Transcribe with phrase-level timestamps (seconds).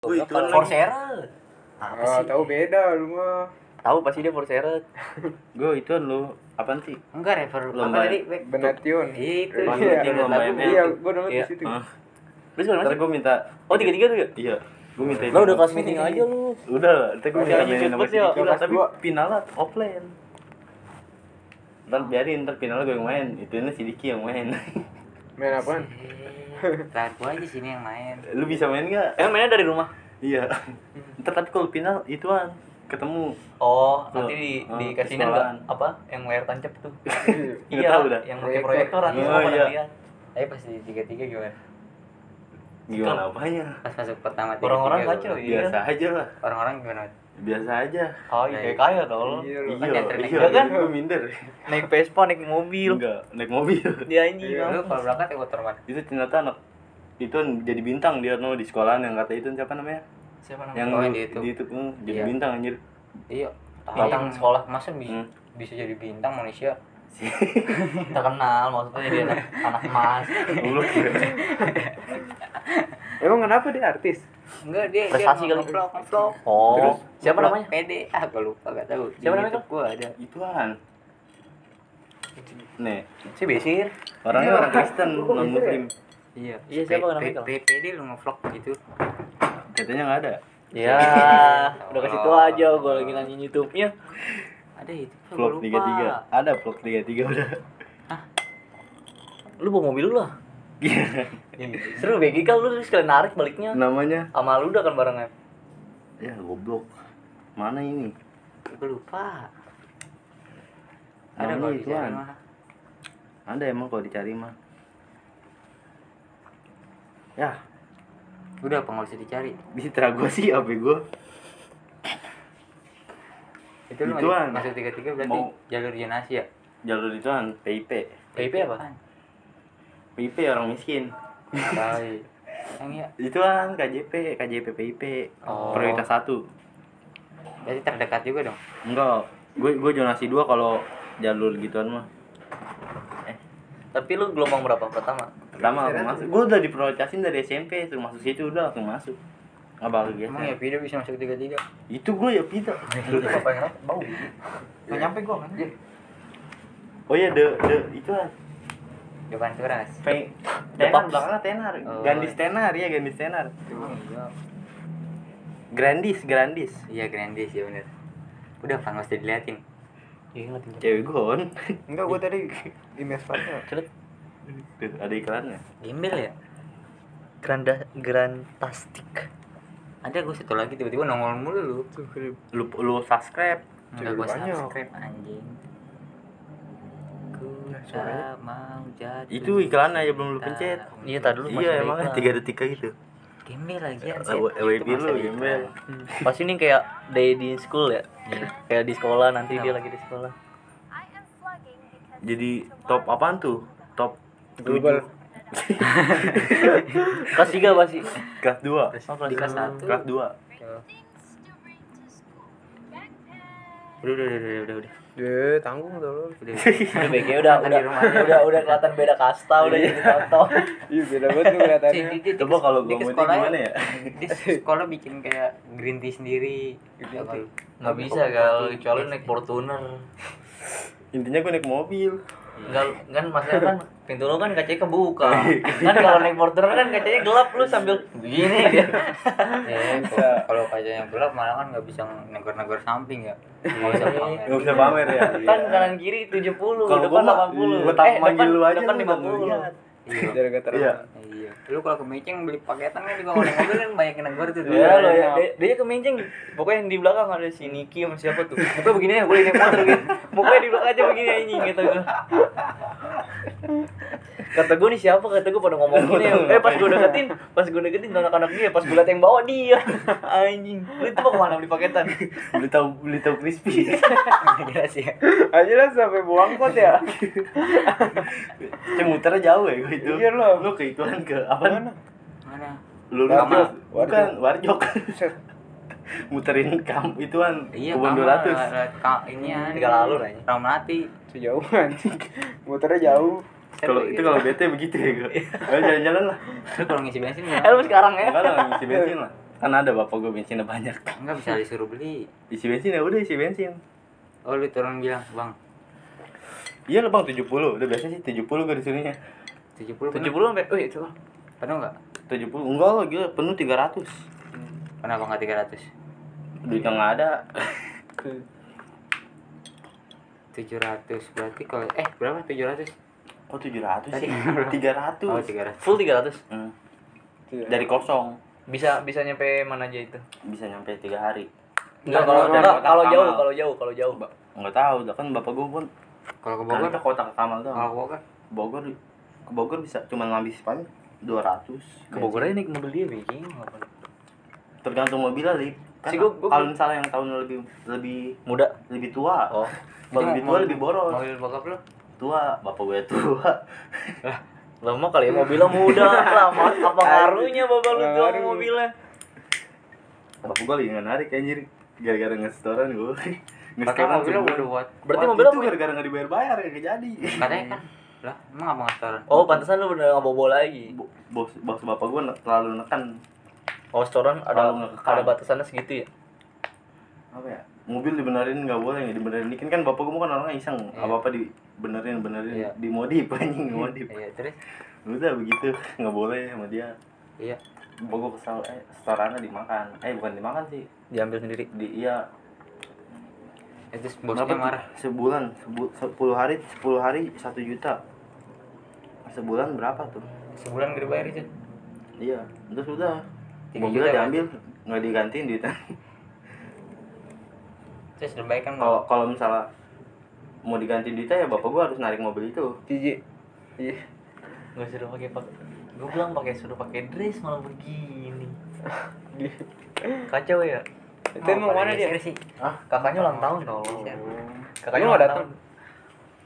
[0.00, 0.54] Oh, itu lagi.
[0.54, 0.94] Forseret.
[1.76, 2.26] Apa Oh, sih?
[2.30, 3.50] tahu beda lu mah.
[3.82, 4.82] Tahu pasti dia Forseret.
[5.58, 6.94] Gue itu lu apaan sih?
[7.10, 7.98] Enggak refer Lomba.
[7.98, 8.22] apa tadi?
[8.22, 8.46] Bek?
[8.46, 9.06] Benation.
[9.10, 9.58] Itu.
[9.58, 10.38] Iya, lomba.
[10.44, 10.62] ML.
[10.64, 11.44] Iya, gua download Iya.
[11.44, 11.64] di situ.
[11.64, 11.82] Ah,
[12.54, 13.00] Lu sekarang ntar masih?
[13.00, 13.34] gue minta
[13.66, 14.28] Oh, tiga-tiga tuh ya?
[14.36, 14.56] iya
[14.94, 16.42] gue minta Lah udah kelas meeting aja lu.
[16.68, 17.90] udah ntar gue minta ya.
[17.98, 18.18] Diki.
[18.36, 20.06] Kelas tapi finalnya offline
[21.86, 24.54] ntar biarin ntar finalnya gue yang main itu ini si Diki yang main
[25.34, 25.82] Main apaan?
[26.92, 28.16] Terakhir gua aja sini yang main.
[28.30, 29.16] lu bisa main gak?
[29.16, 29.88] Emang mainnya dari rumah?
[30.18, 30.50] iya
[31.16, 32.50] ntar tapi kalau final ituan
[32.84, 34.22] ketemu Oh, Tuh.
[34.24, 35.54] nanti di Oh, dikasihin sekolahan.
[35.56, 35.88] enggak apa?
[36.08, 36.92] Yang layar tancap tuh.
[37.70, 38.20] Nggak tahu dah.
[38.24, 39.00] yang pakai Proyektor.
[39.00, 39.66] nanti Oh, semua pada iya.
[39.68, 39.88] lihat.
[40.30, 41.52] Tapi pas di tiga-tiga gimana?
[42.88, 45.60] gimana apanya Pas masuk pertama tiga Orang-orang kacau ya.
[45.60, 47.00] biasa aja lah Orang-orang gimana?
[47.40, 49.40] Biasa aja Oh, iya kayak kaya tau.
[49.40, 49.60] Iya.
[49.72, 50.66] Kan iya iya kan?
[50.68, 51.20] gue minder
[51.66, 52.92] Naik Vespa, naik mobil.
[52.94, 54.50] enggak naik mobil Dia anjing.
[54.52, 54.64] Iya.
[54.70, 55.78] Lu kalau berangkat ya motor mana?
[55.84, 56.56] itu ternyata anak
[57.18, 60.02] itu jadi bintang dia no di sekolahan yang kata itu siapa namanya
[60.38, 61.42] Siapa yang Oh, yang di di YouTube.
[61.44, 62.26] YouTube hmm, jadi Iya.
[62.26, 62.74] bintang anjir
[63.26, 63.48] Iya.
[63.88, 64.62] Bintang sekolah.
[64.64, 65.26] masa bisa Hmm.
[65.54, 66.78] bisa jadi bintang manusia?
[68.08, 70.24] terkenal maksudnya jadi anak, anak emas.
[70.54, 70.86] Goblok.
[73.18, 74.18] Emang kenapa dia artis?
[74.60, 75.60] Enggak dia Prestasi dia kali.
[75.60, 76.30] ngevlog, ngevlog.
[76.42, 76.96] Oh, Terus?
[77.20, 77.66] siapa namanya?
[77.68, 77.98] Pede.
[78.08, 79.04] Ah, gua lupa gak tahu.
[79.14, 80.08] Siapa namanya, YouTube Gua ada.
[80.16, 80.70] ituan
[82.78, 83.02] nih
[83.34, 83.90] Si Besir.
[84.22, 85.82] orangnya orang Kristen non Muslim
[86.32, 86.56] Iya.
[86.68, 88.72] Iya, siapa namanya, Pede lu ngevlog gitu.
[89.72, 90.32] katanya nggak ada
[90.68, 91.00] Ya,
[91.88, 93.88] udah kasih tau aja gue lagi nanyain YouTube-nya.
[94.76, 95.16] Ada itu.
[95.28, 95.62] Gua vlog lupa.
[95.64, 97.48] tiga tiga ada vlog tiga tiga udah
[99.58, 100.30] Lu bawa mobil lu lah.
[101.98, 103.74] Seru begi kan lu sekalian narik baliknya.
[103.74, 105.30] namanya Sama lu udah kan barengan.
[106.16, 106.86] ya goblok
[107.54, 108.14] mana ini
[108.72, 109.50] Gua lupa.
[111.34, 112.02] Ada kalau di ituan.
[112.04, 112.30] sana mah.
[113.48, 114.54] ada emang kalau dicari mah
[117.34, 117.54] ya
[118.58, 119.54] Udah apa nggak usah dicari?
[119.72, 120.98] di citra gua sih apa gua
[123.88, 124.14] Itu lu
[124.52, 126.44] masuk tiga-tiga berarti Mau- jalur zonasi ya?
[126.84, 127.90] jalur ituan PIP
[128.34, 128.94] PIP apa?
[130.18, 131.14] PIP orang miskin
[131.48, 132.20] Tahu.
[132.78, 133.06] Yang iya.
[133.16, 135.02] ituan KJP KJP PIP
[135.40, 135.72] Oh.
[135.72, 136.44] prioritas satu
[137.62, 138.58] Berarti terdekat juga dong.
[138.84, 139.24] enggak
[139.54, 140.82] gue gue zonasi dua kalau
[141.18, 142.04] jalur gituan mah
[143.88, 145.24] Tapi lu gelombang berapa pertama?
[145.48, 149.16] pertama aku masuk gue udah diprioritasin dari SMP suruh masuk situ udah langsung masuk
[149.74, 151.58] nggak bakal Emang ya gitu video bisa masuk tiga-tiga?
[151.88, 153.70] itu gue ya pita apa yang?
[153.82, 154.02] Bau.
[154.86, 155.50] Gak nyampe gua kan.
[157.04, 158.28] oh iya de de itu kan
[159.28, 159.90] Depan keras.
[160.00, 160.32] Pe-
[160.74, 162.00] tenar belakangnya tenar Oh.
[162.00, 164.24] gandis tenar ya gandis tenar Iya.
[165.68, 167.84] grandis grandis Iya Grandis ya bener.
[168.58, 169.56] Udah nggak usah diliatin.
[170.30, 170.72] Iya ngeliatin.
[170.78, 171.40] cewek gue kan
[171.86, 172.38] Enggak, gua tadi
[172.96, 173.60] image partnya.
[173.66, 173.88] Celet.
[174.96, 176.32] Ada iklannya Gembel ya?
[177.38, 179.28] Granda Grantastic.
[180.00, 181.78] Ada gue satu lagi tiba-tiba nongol mulu lu.
[182.50, 183.60] lu lu subscribe
[183.92, 185.44] Enggak gue subscribe anjing.
[187.84, 188.34] Suaranya.
[188.40, 189.30] mau jatuh.
[189.30, 192.12] itu iklannya ya belum lu pencet Iya, tadi dulu masih iya iklan.
[192.12, 192.88] tiga detik kayak gitu
[193.44, 194.20] Gembel lagi ya.
[194.58, 195.60] WB lu gembel
[196.20, 198.04] Pasti ini kayak day di school ya.
[198.26, 198.44] Iya.
[198.66, 200.32] Kayak di sekolah nanti dia lagi di sekolah.
[202.18, 202.50] jadi
[202.84, 203.62] top apaan tuh
[203.94, 204.18] top
[204.58, 205.00] Global.
[207.32, 207.98] Kelas 3 pasti.
[208.38, 209.80] kelas dua Di kelas satu.
[209.80, 210.26] kelas dua
[213.98, 214.92] udah udah udah udah udah.
[215.18, 216.24] Ya, tanggung tuh lu.
[216.30, 216.54] Udah.
[216.54, 218.18] Udah BG udah udah di aja.
[218.22, 220.46] udah udah kelihatan beda kasta udah jadi contoh.
[220.94, 222.34] Iya, beda banget tuh kelihatannya.
[222.38, 223.70] coba kalau gua ke mau sekolah gimana ya
[224.22, 226.60] Dia sekolah bikin kayak green tea sendiri.
[227.02, 227.50] Ya, kalau
[227.82, 229.82] Nggak bisa kalau kecuali naik Fortuner.
[231.08, 232.20] intinya gue naik mobil
[232.58, 233.76] Enggak kan maksudnya kan
[234.08, 235.30] pintu lu kan kacanya kebuka.
[235.62, 238.86] kan kalau naik Fortuner kan kacanya gelap lu sambil begini dia.
[239.68, 243.34] Eh, kalau- kalau kacanya gelap malah kan nggak bisa negor-negor samping ya.
[243.60, 244.38] Nggak bisa pamer.
[244.44, 247.84] nggak bisa pamer ya kan kanan kiri 70, Kalau depan gua mah, 80.
[247.84, 249.87] gua tak eh, manggil depan, lu aja depan lu nggak 50.
[250.08, 250.30] Iya.
[250.36, 250.80] Jaga terang.
[250.80, 250.92] iya
[251.28, 251.52] Iya.
[251.68, 252.04] Lu kalau ke
[252.44, 254.62] beli paketan kan juga naik mobil kan banyak yang negor tuh.
[254.68, 256.16] Ya lo ya, dia, dia kemenceng.
[256.56, 258.56] Pokoknya yang di belakang ada si Niki sama siapa tuh.
[258.80, 260.04] Pokoknya begini ya, gue naik motor gitu.
[260.32, 262.02] Pokoknya di belakang aja begini anjing kata gue.
[264.48, 265.20] Kata gue nih siapa?
[265.22, 266.24] Kata gue pada ngomong gini.
[266.48, 269.76] Eh pas gue deketin, pas gue deketin anak-anak dia, pas gue liat yang bawa dia.
[270.40, 270.80] Anjing.
[270.98, 272.04] Itu mau ke mana beli paketan?
[272.56, 273.92] beli tahu beli tahu crispy
[274.66, 275.12] Jelas ya.
[275.50, 276.96] Aja lah sampai buang kot ya.
[278.96, 280.60] Cuma muternya jauh ya gue itu Iya, lo.
[280.60, 281.90] lu ke ituan ke apa Mana?
[282.44, 282.70] Mana?
[283.08, 284.84] lu sama bukan warjok
[286.28, 288.56] muterin kam ituan Iya, kebun dua ratus
[289.28, 289.72] ini ya.
[289.72, 290.40] Tiga lalu aja.
[290.44, 291.08] Ramadhani.
[291.28, 292.16] Sejauh anjing.
[292.64, 293.40] Muternya jauh.
[293.78, 295.30] Kalau itu kalau bete begitu ya gue
[295.64, 296.38] Ayo jalan-jalan lah
[296.74, 297.58] Lu kalau ngisi bensin ya.
[297.60, 298.26] Eh lu sekarang ya?
[298.28, 302.26] enggak lah ngisi bensin lah kan ada bapak gue bensinnya banyak Enggak bisa disuruh beli.
[302.46, 303.74] isi bensin ya udah isi bensin
[304.42, 305.52] Oh lu turun bilang, Bang.
[306.86, 309.14] iya lah bang 70 udah biasa sih 70 gue disuruhnya
[309.76, 310.30] 70 tujuh penuh.
[310.30, 310.98] puluh sampai oh itu
[311.58, 311.94] Penuh enggak?
[312.26, 314.02] 70 enggak lah gila penuh 300
[314.98, 316.66] Kenapa enggak 300?
[316.66, 317.28] duitnya nggak ada
[320.54, 323.07] 700 berarti kalau eh berapa 700?
[323.48, 324.28] Kok 700 Tadi sih?
[324.54, 324.70] berapa?
[324.70, 326.36] 300 Oh 300 full tiga ratus?
[326.48, 326.70] Hmm.
[327.48, 328.36] Dari kosong.
[328.64, 330.18] Bisa bisa nyampe mana aja itu?
[330.44, 331.48] Bisa nyampe tiga hari.
[332.04, 334.14] Enggak Enggak, kalau enggak, kota kalau ke jauh kalau jauh kalau jauh.
[334.14, 335.84] Ba- nggak tahu dah kan bapak gue pun
[336.38, 336.86] Kalau ke kan Bogor?
[336.86, 337.72] kita kota ke Kamal doang.
[337.72, 338.20] Kalau ke Bogor?
[338.50, 338.92] Bogor ke
[339.50, 340.84] Bogor bisa cuma ngabis paling
[341.20, 341.72] 200
[342.06, 343.42] ke Bogor aja naik mobil dia bikin
[344.80, 348.66] tergantung mobilnya li kan Si gua- gua- kalau misalnya yang tahun lebih lebih muda.
[348.86, 349.50] lebih tua.
[349.50, 349.66] Oh.
[350.08, 351.10] Kalau lebih tua Mobil- lebih boros.
[351.12, 351.76] Mobil bokap lu?
[352.18, 353.50] Tua bapak gue tua.
[354.78, 356.06] Lama kali ya mobilnya muda
[356.38, 358.88] lama apa ngaruhnya bapak lu tua mobilnya?
[360.38, 361.58] Bapak gue lagi nggak narik anjir.
[361.98, 363.10] Gara-gara ngesetoran gue
[363.78, 367.10] Katanya mobilnya udah buat berarti mobilnya itu gara-gara nggak dibayar-bayar ya nggak jadi.
[367.38, 367.80] Katanya kan
[368.18, 369.20] Lah, emang apa restoran?
[369.26, 370.90] oh pantesan lu bener nggak bobo lagi?
[370.90, 373.02] Bo- bos bos bapak gue terlalu nekan.
[373.90, 376.06] Oh setoran ada ada batasannya segitu ya?
[377.30, 377.60] Apa ya?
[377.86, 379.70] Mobil dibenerin nggak boleh nggak dibenerin dikit.
[379.70, 380.78] Kan bapak gue kan orangnya iseng.
[380.90, 380.98] Iya.
[380.98, 382.18] apa apa dibenerin benerin
[382.54, 382.70] Iya.
[382.76, 384.54] dimodif anjing modif Iya, terus?
[385.06, 385.72] udah begitu.
[385.96, 386.88] Nggak boleh sama dia.
[387.38, 387.56] Iya.
[387.98, 389.90] gue kesal eh setorannya dimakan.
[390.00, 390.86] Eh bukan dimakan sih.
[391.08, 391.66] Diambil sendiri?
[391.74, 392.30] Di iya.
[393.90, 394.82] Eh, terus bosnya berapa marah.
[394.94, 395.50] sebulan.
[395.58, 398.04] Sebu, sepuluh hari sepuluh hari satu juta.
[399.32, 400.22] Sebulan berapa tuh?
[400.58, 401.42] Sebulan gede bayar itu.
[402.18, 402.42] iya.
[402.70, 403.18] Terus udah.
[403.68, 404.44] Tiga mobilnya diambil
[404.84, 405.74] nggak digantiin duitnya.
[408.18, 409.70] Terus lebih baik kan kalau kalau misalnya
[410.68, 413.24] mau diganti duitnya ya bapak gua harus narik mobil itu Jijik.
[413.74, 413.96] Iya.
[414.74, 415.44] nggak suruh pakai pak
[415.96, 418.46] gue bilang pakai suruh pakai dress malah begini
[420.28, 420.80] kacau ya
[421.28, 422.14] Itu emang mana dia?
[422.16, 422.32] sih?
[422.58, 423.82] ah kakaknya ulang tahun tau
[424.78, 425.46] kakaknya Lu nggak datang?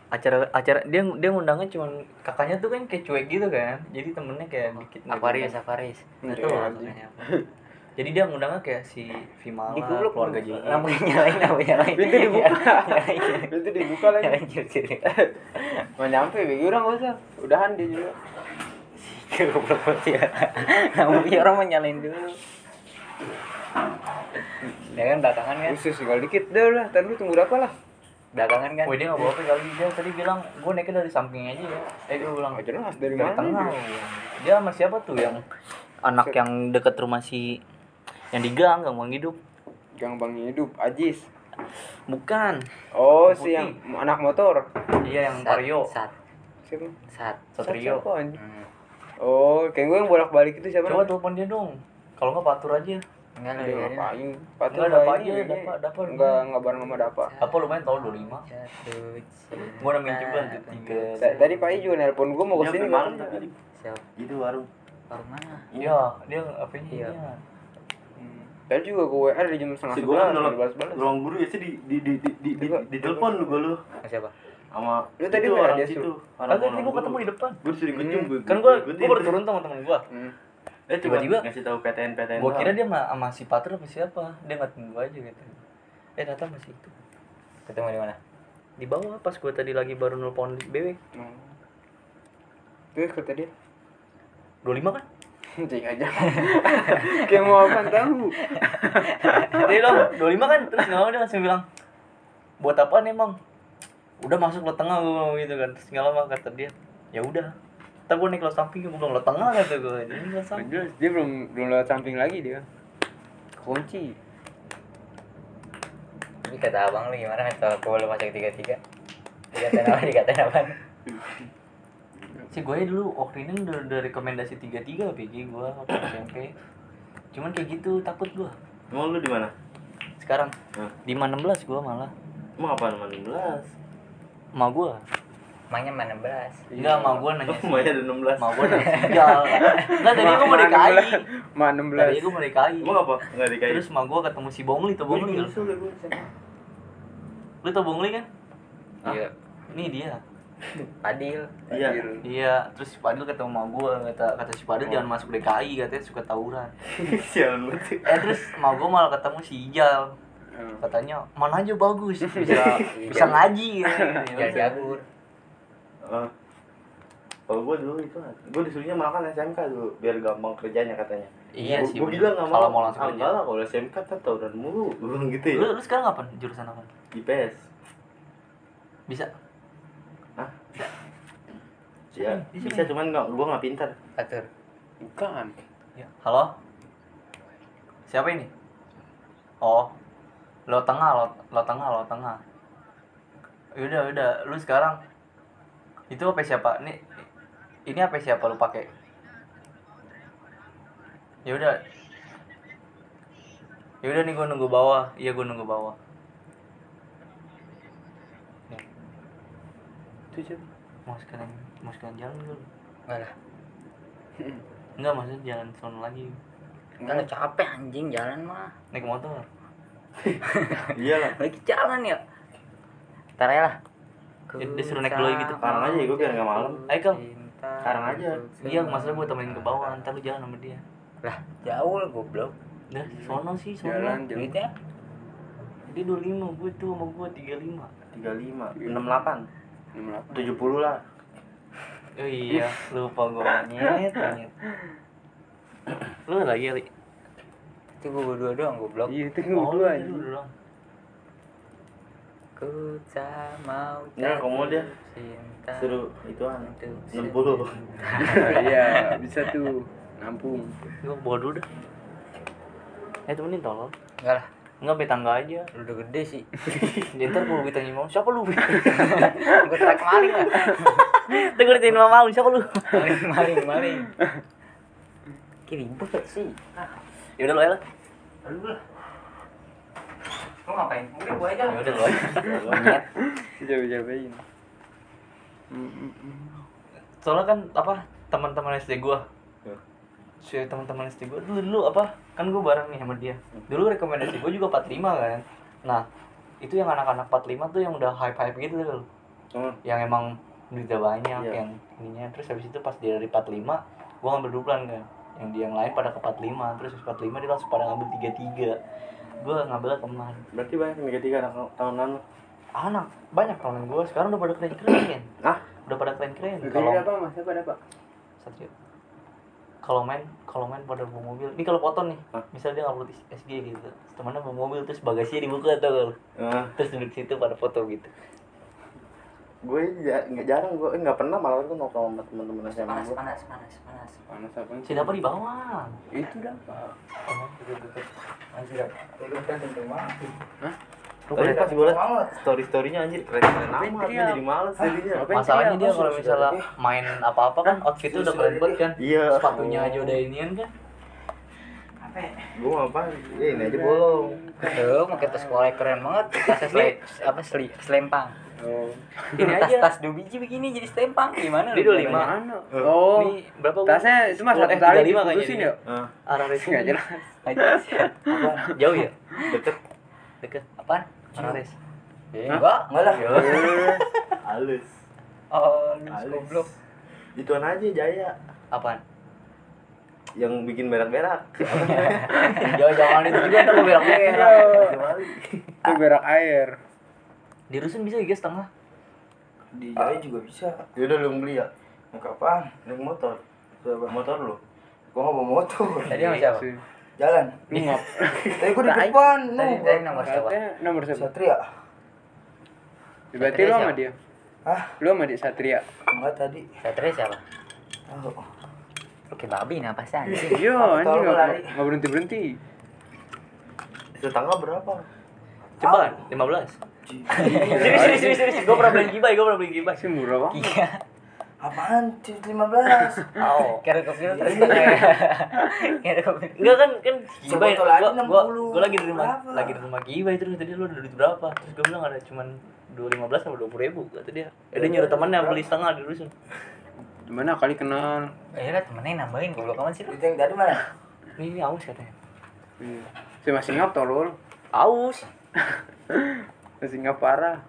[0.08, 1.90] acara acara dia dia ngundangnya cuman
[2.20, 6.00] kakaknya tuh kan kayak cuek gitu kan jadi temennya kayak dikit Aquarius, Aquarius.
[6.20, 6.84] nggak Iya, tahu anjing.
[6.84, 7.22] makanya apa
[7.92, 9.12] jadi dia ngundangnya kayak si
[9.44, 10.64] Vimala Di goblok, keluarga goblok.
[10.64, 11.96] Jadi Lampunya nyalain, lampunya nyalain.
[12.00, 12.52] Pintu dibuka.
[13.60, 14.28] Itu dibuka lagi.
[16.00, 17.14] Nggak nyampe, bego udah nggak usah.
[17.36, 18.12] Udahan dia juga.
[19.32, 20.22] Goblok banget ya.
[20.96, 22.16] Lampunya orang mau nyalain dulu.
[24.92, 25.72] Ya kan belakangan kan?
[25.76, 26.48] Usus tinggal dikit.
[26.48, 27.72] Udah udah, ntar lu tunggu berapa lah?
[28.32, 28.84] Belakangan kan?
[28.88, 31.80] Wih dia nggak bawa apa kali dia tadi bilang gue naiknya dari samping aja ya
[32.08, 33.36] eh gue bilang Nggak jelas dari dari mana.
[33.36, 34.04] tengah dia?
[34.40, 35.36] dia sama siapa tuh yang
[36.00, 37.60] anak yang deket rumah si
[38.32, 39.36] yang di gang gang bang hidup
[39.92, 41.20] Gang Bang hidup, Ajis.
[42.04, 42.58] bukan
[42.90, 44.66] Oh, si yang anak motor.
[45.04, 46.10] iya yang Sat, Vario Sat.
[46.64, 46.88] Siapa?
[47.06, 47.36] Sat.
[47.54, 48.34] Satrio anjing?
[48.34, 48.66] Hmm.
[49.16, 50.88] Oh, kayak gue yang bolak-balik itu siapa?
[50.88, 51.78] coba telepon dia dong
[52.16, 52.98] kalau nggak patur aja
[53.32, 54.28] Enggak lebih dari ngapain?
[54.54, 55.54] Patu Enggak, nggak Dapa ini, aja, kayaknya.
[55.54, 57.24] Dapa, Dapa Enggak, enggak bareng sama Dapa.
[57.32, 58.94] apa lumayan tau 25 Satu.
[59.78, 61.00] Gua udah kan, tuh, tiga.
[61.16, 63.48] Ta- Tadi Pak I juga nelpon gue mau Dia ke sini sampai malam tadi
[64.16, 64.66] itu warung
[65.04, 65.54] Baru mana?
[65.70, 65.96] iya
[66.26, 67.10] dia apa ini Iya.
[68.72, 68.80] Hmm.
[68.80, 70.94] Tadi juga gue WA dari jam setengah si gue sebelas, kan nolong balas balas.
[70.96, 73.72] ruang guru ya sih di di di di di, di, di telepon lu gue lu
[74.02, 74.28] Siapa?
[74.66, 77.50] sama Lu tadi itu nggak orang ada situ orang Kagak, tadi gua ketemu di depan.
[77.54, 78.12] gue disuruh ikut Hmm.
[78.14, 80.30] jemput kan gua gua baru turun tuh sama temen gua Hmm.
[80.84, 84.56] eh Tiba-tiba- ngasih tahu PTN PTN gua kira dia sama, si Patur apa siapa dia
[84.56, 85.42] ngatain gua aja gitu
[86.12, 86.88] eh ternyata masih itu
[87.62, 88.14] Ketemu di mana?
[88.72, 91.36] di bawah pas gua tadi lagi baru nelpon BW Oh.
[92.92, 93.48] Terus kata dia,
[94.60, 95.04] 25 kan
[95.56, 96.06] cing aja.
[97.28, 98.32] Kayak mau apa tahu.
[99.52, 101.62] dia bilang 25 kan terus nggak mau dia langsung bilang
[102.62, 103.36] buat apaan emang
[104.22, 106.70] udah masuk lo tengah gua ngomong gitu kan terus nggak lama kata dia
[107.10, 107.50] ya udah
[108.06, 111.08] Ntar gua naik lo samping gua bilang lo tengah kata gua jadi lo samping dia
[111.10, 112.60] belum belum lewat samping lagi dia.
[113.62, 114.14] Kunci.
[116.50, 118.76] Ini kata abang lu gimana kalau aku boleh masuk tiga tiga?
[119.54, 120.00] Dikatain apa?
[120.04, 120.60] Dikatain apa?
[122.52, 126.36] sih gue dulu waktu ini udah, udah rekomendasi tiga tiga PG gue waktu SMP
[127.32, 128.50] cuman kayak gitu takut gue
[128.92, 129.48] emang lu di mana?
[130.20, 130.52] Sekarang.
[130.76, 130.90] Hah?
[131.02, 132.06] di mana 16 gue malah.
[132.54, 133.82] Emang apa nama 16
[134.52, 134.92] ma gue
[135.72, 136.52] Emangnya mana belas?
[136.68, 140.58] enggak ma gue nanya oh semuanya ada 16 ma gue nanya enggak tadi gue mau
[140.60, 140.92] DKI
[141.56, 142.20] Ma tadi 16.
[142.20, 143.14] gue mau DKI emang apa?
[143.32, 145.48] Nggak dikait terus ma gue ketemu si Bongli tuh Bongli kan?
[147.64, 148.24] lu tau Bongli kan?
[149.16, 149.28] Iya.
[149.72, 150.20] ini dia
[151.00, 151.42] Adil.
[151.68, 151.90] iya
[152.22, 156.02] iya terus si Padil ketemu ma gue kata kata si Padil jangan masuk DKI katanya
[156.02, 156.70] suka tawuran
[157.30, 160.14] sialan banget eh terus ma gue malah ketemu si Ijal
[160.52, 160.76] Hmm.
[160.78, 163.88] katanya mana aja bagus bisa bisa ngaji ya.
[164.28, 164.98] Jangan jagur.
[167.42, 171.96] Kalau gue dulu itu gue disuruhnya makan SMK dulu biar gampang kerjanya katanya Iya sih.
[171.96, 173.16] gue bilang nggak Kalau mau mau langsung ah, kerja.
[173.18, 176.20] enggak lah kalau SMK kan tawuran mulu gue bilang gitu ya Lu, lu sekarang apa?
[176.36, 176.82] Jurusan apa?
[177.12, 177.54] IPS
[179.04, 179.24] Bisa.
[182.12, 182.68] Ya Di sini.
[182.68, 184.44] bisa cuman nggak gue nggak pintar atur
[185.02, 185.50] Bukan.
[185.98, 186.06] Ya.
[186.22, 186.54] Halo?
[188.06, 188.46] Siapa ini?
[189.58, 189.90] Oh.
[190.70, 192.38] Lo tengah, lo, lo tengah, lo tengah.
[193.74, 194.30] Yaudah, udah.
[194.46, 195.02] Lu sekarang
[196.06, 196.78] itu apa siapa?
[196.86, 197.02] Ini
[197.82, 198.86] ini apa siapa lu pakai?
[201.42, 201.82] Ya udah.
[203.98, 205.10] Ya udah nih gua nunggu bawah.
[205.18, 205.94] Iya gua nunggu bawah.
[208.70, 208.86] Nih,
[210.30, 210.62] Itu siapa?
[211.02, 211.50] mau sekalian
[211.82, 212.56] mau sekalian jalan dulu.
[213.04, 213.32] enggak lah
[214.96, 216.24] Enggak, maksudnya jalan sono lagi.
[216.96, 219.42] enggak lah capek anjing jalan mah Naik motor.
[221.00, 222.16] iya lah lagi jalan ya
[223.34, 223.76] ntar ya lah
[224.52, 225.54] Ya, dia suruh naik dulu gitu.
[225.56, 226.72] Sekarang aja ya, gua biar nggak malam.
[226.84, 227.16] Ayo, Kal.
[227.56, 228.28] Sekarang aja.
[228.60, 230.76] Iya, masalah gue temenin ke bawah, ntar lu jalan sama dia.
[231.24, 232.52] lah jauh lah goblok
[232.92, 233.96] Dah, sono sih, sono.
[233.96, 234.44] Jalan jalan.
[234.44, 234.66] duitnya
[235.94, 238.12] Dia 25, gue tuh sama gue 35.
[238.12, 239.36] tiga lima enam delapan
[239.96, 240.36] 68.
[240.36, 241.00] tujuh puluh lah
[242.12, 243.42] Oh iya, lupa gue
[243.72, 244.50] nyet, nyet.
[246.24, 246.84] Lu lagi, Ali?
[247.94, 250.26] itu gue berdua doang goblok Iya, itu Oh, lu gua dulu aja.
[250.28, 250.48] doang.
[252.52, 252.68] ku
[253.08, 254.82] tak mau Ya, kamu dia.
[255.12, 257.62] cinta suruh ituan Itu enam puluh
[258.60, 259.86] Iya, bisa tuh.
[260.18, 260.66] Nampung.
[261.00, 261.66] Gue bawa dulu dah.
[263.24, 263.90] Eh, temenin tolong.
[264.18, 264.46] enggak lah
[264.78, 265.62] Enggak, be tangga aja.
[265.72, 266.42] lu udah gede sih
[267.22, 268.42] ntar kalau ditanya mau, siapa lu?
[269.70, 270.46] gue trek maling lah
[271.32, 272.60] Ntar gue ditanya mau, siapa lu?
[272.92, 273.98] maling maling maling
[275.64, 276.48] Ki ribet sih
[277.40, 277.80] Ya udah lo ya lah
[280.62, 281.04] Lu ngapain?
[281.18, 282.04] Udah gue aja Ya udah lo.
[285.72, 286.36] Hmm, hmm, hmm.
[287.24, 289.24] soalnya kan apa teman-teman SD gua
[289.64, 289.72] Ya.
[290.42, 293.32] si teman-teman SD gua dulu dulu apa kan gua bareng nih sama dia
[293.72, 295.40] dulu rekomendasi gua juga 45 kan
[295.80, 296.02] nah
[296.60, 299.02] itu yang anak-anak 45 tuh yang udah hype hype gitu loh
[299.56, 300.36] oh, yang emang
[300.72, 301.52] duitnya banyak Iya.
[301.62, 302.26] yang ininya.
[302.32, 303.84] Terus habis itu pas dia dari 45
[304.24, 305.02] gua ngambil duplan kan.
[305.40, 308.76] Yang dia yang lain pada ke 45 terus habis 45 dia langsung pada ngambil 33
[309.42, 312.18] gua ngambilnya teman berarti banyak yang tiga tiga anak tahun lalu.
[312.72, 314.02] Anak banyak teman gua.
[314.08, 317.36] Sekarang udah pada keren keren ah udah pada keren keren Kalau kalau apa Mas?
[317.36, 317.74] Apa apa?
[318.40, 318.70] Satrio.
[319.82, 321.50] Kalau main kalau main pada bawa mobil.
[321.58, 322.18] Ini kalau foto nih.
[322.30, 322.44] Hah?
[322.54, 323.88] misalnya dia di SG gitu.
[324.14, 328.06] Temannya bawa mobil terus bagasinya dibuka tuh ah, terus duduk situ pada foto gitu
[329.62, 333.14] gue ja- nggak jarang gue nggak pernah malah tuh nongkrong sama teman-teman SMA Panas gue
[333.14, 334.10] panas panas panas.
[334.26, 334.72] Panas apa?
[334.82, 335.86] si dapat di bawah?
[336.10, 336.90] Itu dapat.
[338.58, 338.90] Anjir
[339.22, 340.26] Lu kan tentu mati
[341.22, 344.26] Tadi pas gue liat story storynya anjir keren keren amat teriak?
[344.34, 345.14] jadi males jadinya.
[345.30, 348.90] Masalahnya dia kalau misalnya main apa-apa kan outfitnya udah keren banget kan?
[348.98, 349.24] Iya.
[349.38, 350.68] Sepatunya aja udah inian kan?
[352.60, 354.26] Gue ngapain ya ini aja bolong.
[354.60, 356.26] Tuh, pakai tas sekolah keren banget.
[356.36, 356.88] Tasnya sele,
[357.24, 358.28] apa seli, selempang.
[358.62, 358.86] Oh.
[359.34, 361.74] ini tas aja tas dua biji begini jadi selempang gimana?
[361.74, 361.82] Lu?
[361.82, 362.06] 25.
[362.08, 362.56] Mana?
[362.72, 363.18] Oh.
[363.26, 363.82] ini berapa?
[363.82, 365.66] Tasnya itu mah Oh, satu eh, tali 35 kayaknya diputusin dia.
[365.66, 365.74] ya?
[365.84, 367.04] ah, arah res Enggak jelas.
[368.78, 369.10] Jauh ya
[369.50, 369.76] deket
[370.40, 371.02] deket Apaan?
[371.32, 371.70] arah res
[372.32, 373.14] Eh, enggak, enggak lah.
[374.46, 374.86] halus
[375.48, 376.68] Oh, goblok.
[377.34, 378.28] ituan aja jaya
[378.68, 379.02] apaan
[380.32, 381.44] yang bikin berak-berak
[382.78, 385.16] jangan jangan itu juga ntar gue berak berak
[385.52, 386.68] Itu berak air.
[387.72, 388.66] Di rusun bisa ya setengah
[389.72, 391.66] di Jaya juga bisa yaudah lu beli ya
[392.12, 393.40] naik apaan naik motor
[393.80, 394.04] Siapa?
[394.06, 394.54] motor lu
[395.10, 396.60] gua nggak bawa motor Tadi sama siapa?
[397.16, 398.00] jalan Lu ngap?
[398.60, 400.48] tadi gua di depan Tadi no tadi nomor siapa?
[400.80, 401.20] Nomor siapa?
[401.24, 401.56] Satria
[403.32, 404.10] Berarti lu sama dia?
[404.62, 404.80] Hah?
[405.00, 405.78] Lu sama dia Satria?
[406.04, 407.36] enggak tadi Satria siapa?
[408.04, 408.28] tahu
[409.32, 410.50] Lu kayak babi napa sih anjing?
[410.60, 411.60] Iya, anjing gua nggak lari.
[411.64, 412.42] nggak berhenti berhenti.
[414.14, 414.92] tetangga berapa
[415.80, 416.00] coba
[416.30, 417.26] 15 serius
[418.00, 420.62] serius serius serius gue pernah beli gibay gue pernah beli gibay Sih murah banget.
[420.64, 420.88] Iya.
[421.62, 422.58] apaan Cis 15
[423.38, 424.46] oh Kira kefilter.
[426.02, 426.50] Kira kefilter.
[426.58, 428.74] enggak kan kan Coba gibay tol lagi gua, gua, 60.
[428.74, 429.50] gua lagi di rumah Berapa?
[429.52, 432.46] lagi di rumah gibay terus tadi lu ada duit berapa terus gue bilang ada cuman
[432.92, 435.94] dua lima belas sama dua puluh ribu kata dia ya dia nyuruh temannya beli setengah
[435.94, 436.28] di rusun
[437.22, 438.28] Gimana kali kenal?
[438.52, 440.12] Eh lah temennya yang nambahin goblok amat sih lu.
[440.12, 440.76] itu yang tadi mana
[441.32, 442.12] ini, ini aus katanya
[442.76, 443.02] Iya.
[443.38, 444.34] Si masih ngap tolol.
[444.68, 445.22] aus
[446.82, 447.62] Masih ngap parah.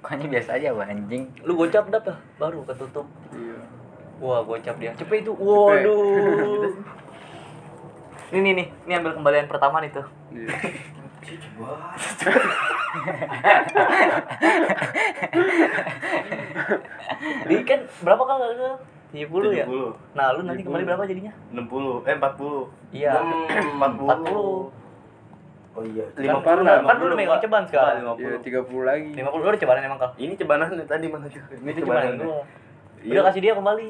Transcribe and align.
Pokoknya 0.00 0.26
biasa 0.26 0.56
aja 0.56 0.72
gua 0.72 0.88
anjing. 0.88 1.28
lu 1.44 1.52
gocap 1.54 1.86
dah 1.86 2.00
apa 2.00 2.16
baru 2.34 2.64
ketutup 2.66 3.06
Iya. 3.30 3.60
wah 4.18 4.42
gocap 4.42 4.74
dia 4.80 4.90
cepet 4.90 5.22
itu 5.22 5.30
waduh 5.38 6.66
ini 8.34 8.42
nih 8.42 8.52
nih 8.58 8.66
ini 8.88 8.92
ambil 8.96 9.12
kembalian 9.14 9.46
pertama 9.46 9.78
nih 9.78 9.92
tuh 9.92 10.02
Iya. 10.34 10.50
Wah 11.60 11.94
Di 17.44 17.56
kan 17.62 17.80
berapa 18.00 18.22
kali 18.24 18.44
lu? 18.56 18.70
70 19.12 19.52
ya? 19.54 19.66
70. 19.68 20.16
Nah, 20.16 20.26
lu 20.34 20.40
nanti 20.42 20.62
kembali 20.64 20.82
berapa 20.86 21.04
jadinya? 21.04 21.32
60 21.52 22.08
eh 22.08 22.14
40 22.18 22.66
Iya. 22.90 23.12
40 23.14 24.10
40. 24.10 24.89
Oh 25.80 25.84
iya. 25.88 26.04
50 26.12 26.44
Kan- 26.44 26.60
lah, 26.60 26.84
kan 26.84 26.94
lu 27.00 27.08
udah 27.08 27.16
50, 27.16 27.20
megang 27.24 27.40
cobaan 27.40 27.64
sekarang. 27.64 28.04
Pak, 28.04 28.16
Iya, 28.20 28.28
50. 28.36 28.44
30 28.44 28.82
lagi. 28.84 29.08
50 29.16 29.40
lu 29.40 29.48
udah 29.48 29.60
cobaan 29.64 29.80
emang 29.80 29.98
kal. 29.98 30.10
Ini 30.20 30.32
cebanannya 30.36 30.84
tadi 30.84 31.06
mana 31.08 31.24
tuh? 31.24 31.40
Ini 31.40 31.70
cebanannya. 31.72 32.20
gua. 32.20 32.42
Iya. 33.00 33.10
Udah 33.16 33.22
kasih 33.24 33.40
dia 33.40 33.52
kembali. 33.56 33.88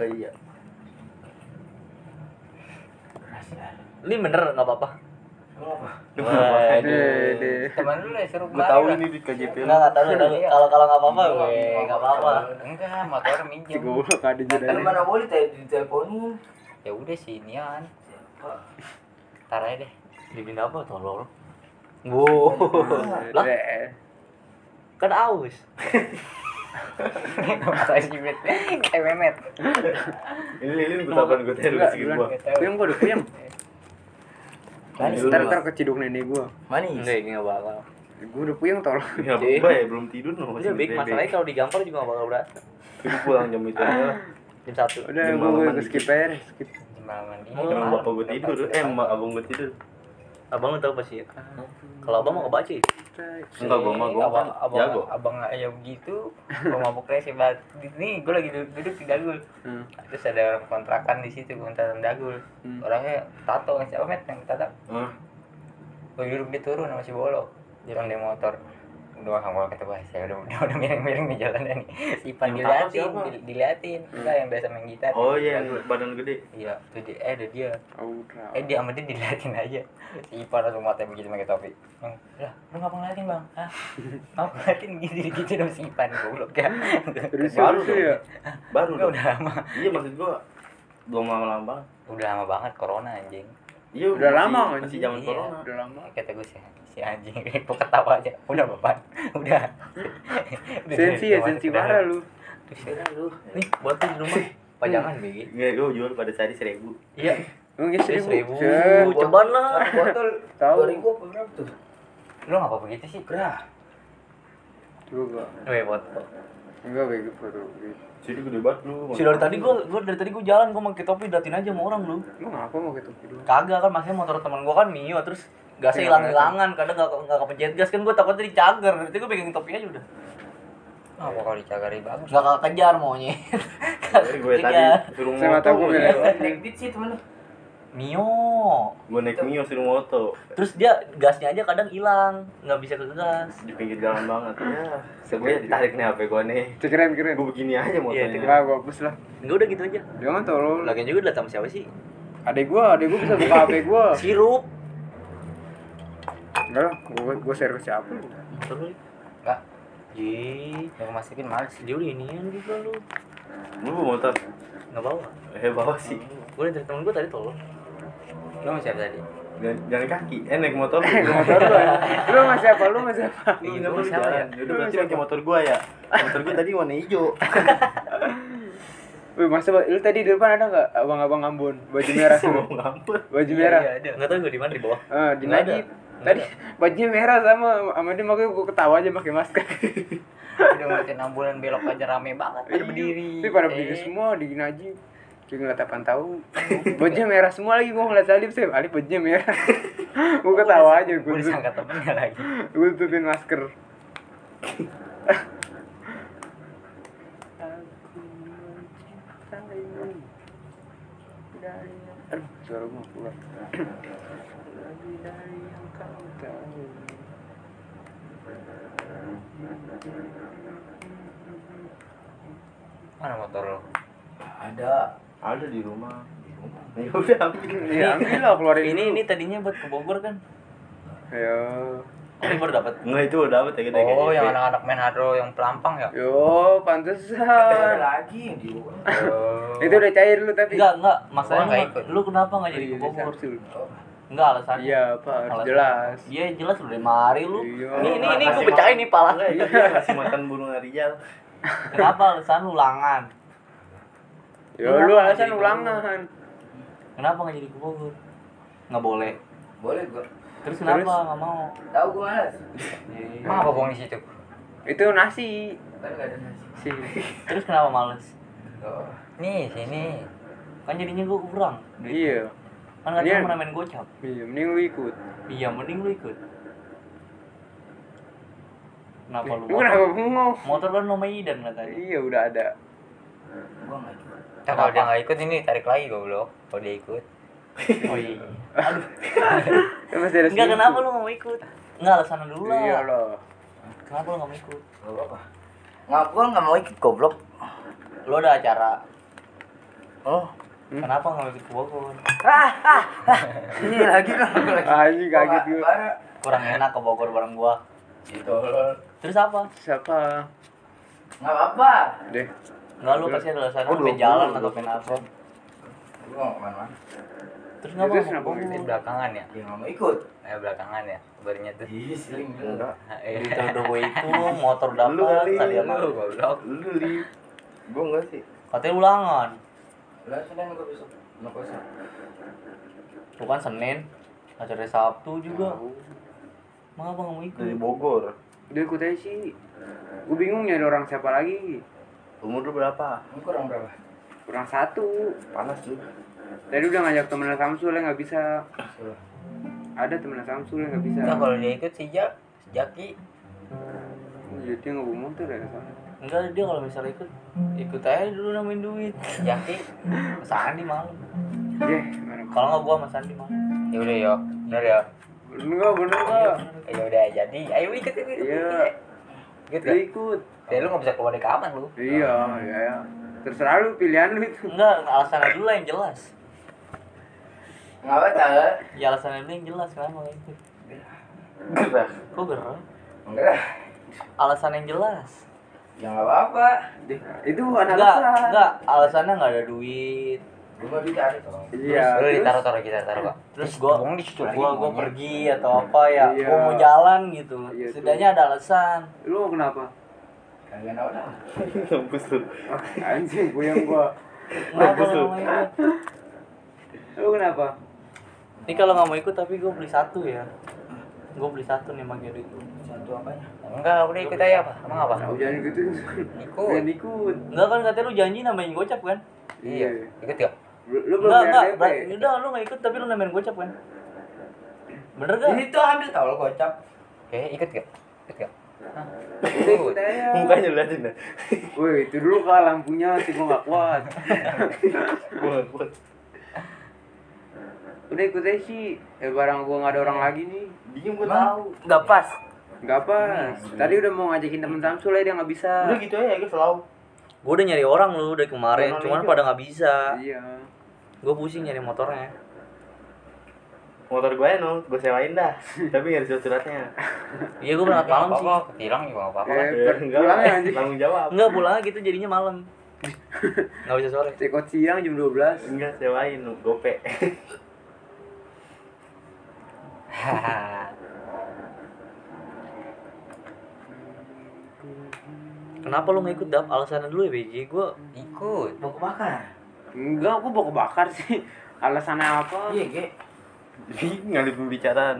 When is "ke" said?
142.94-143.04, 157.74-157.82, 171.00-171.20, 229.72-229.86, 242.92-243.02, 257.68-257.78, 301.62-301.70, 306.90-306.98, 316.58-316.58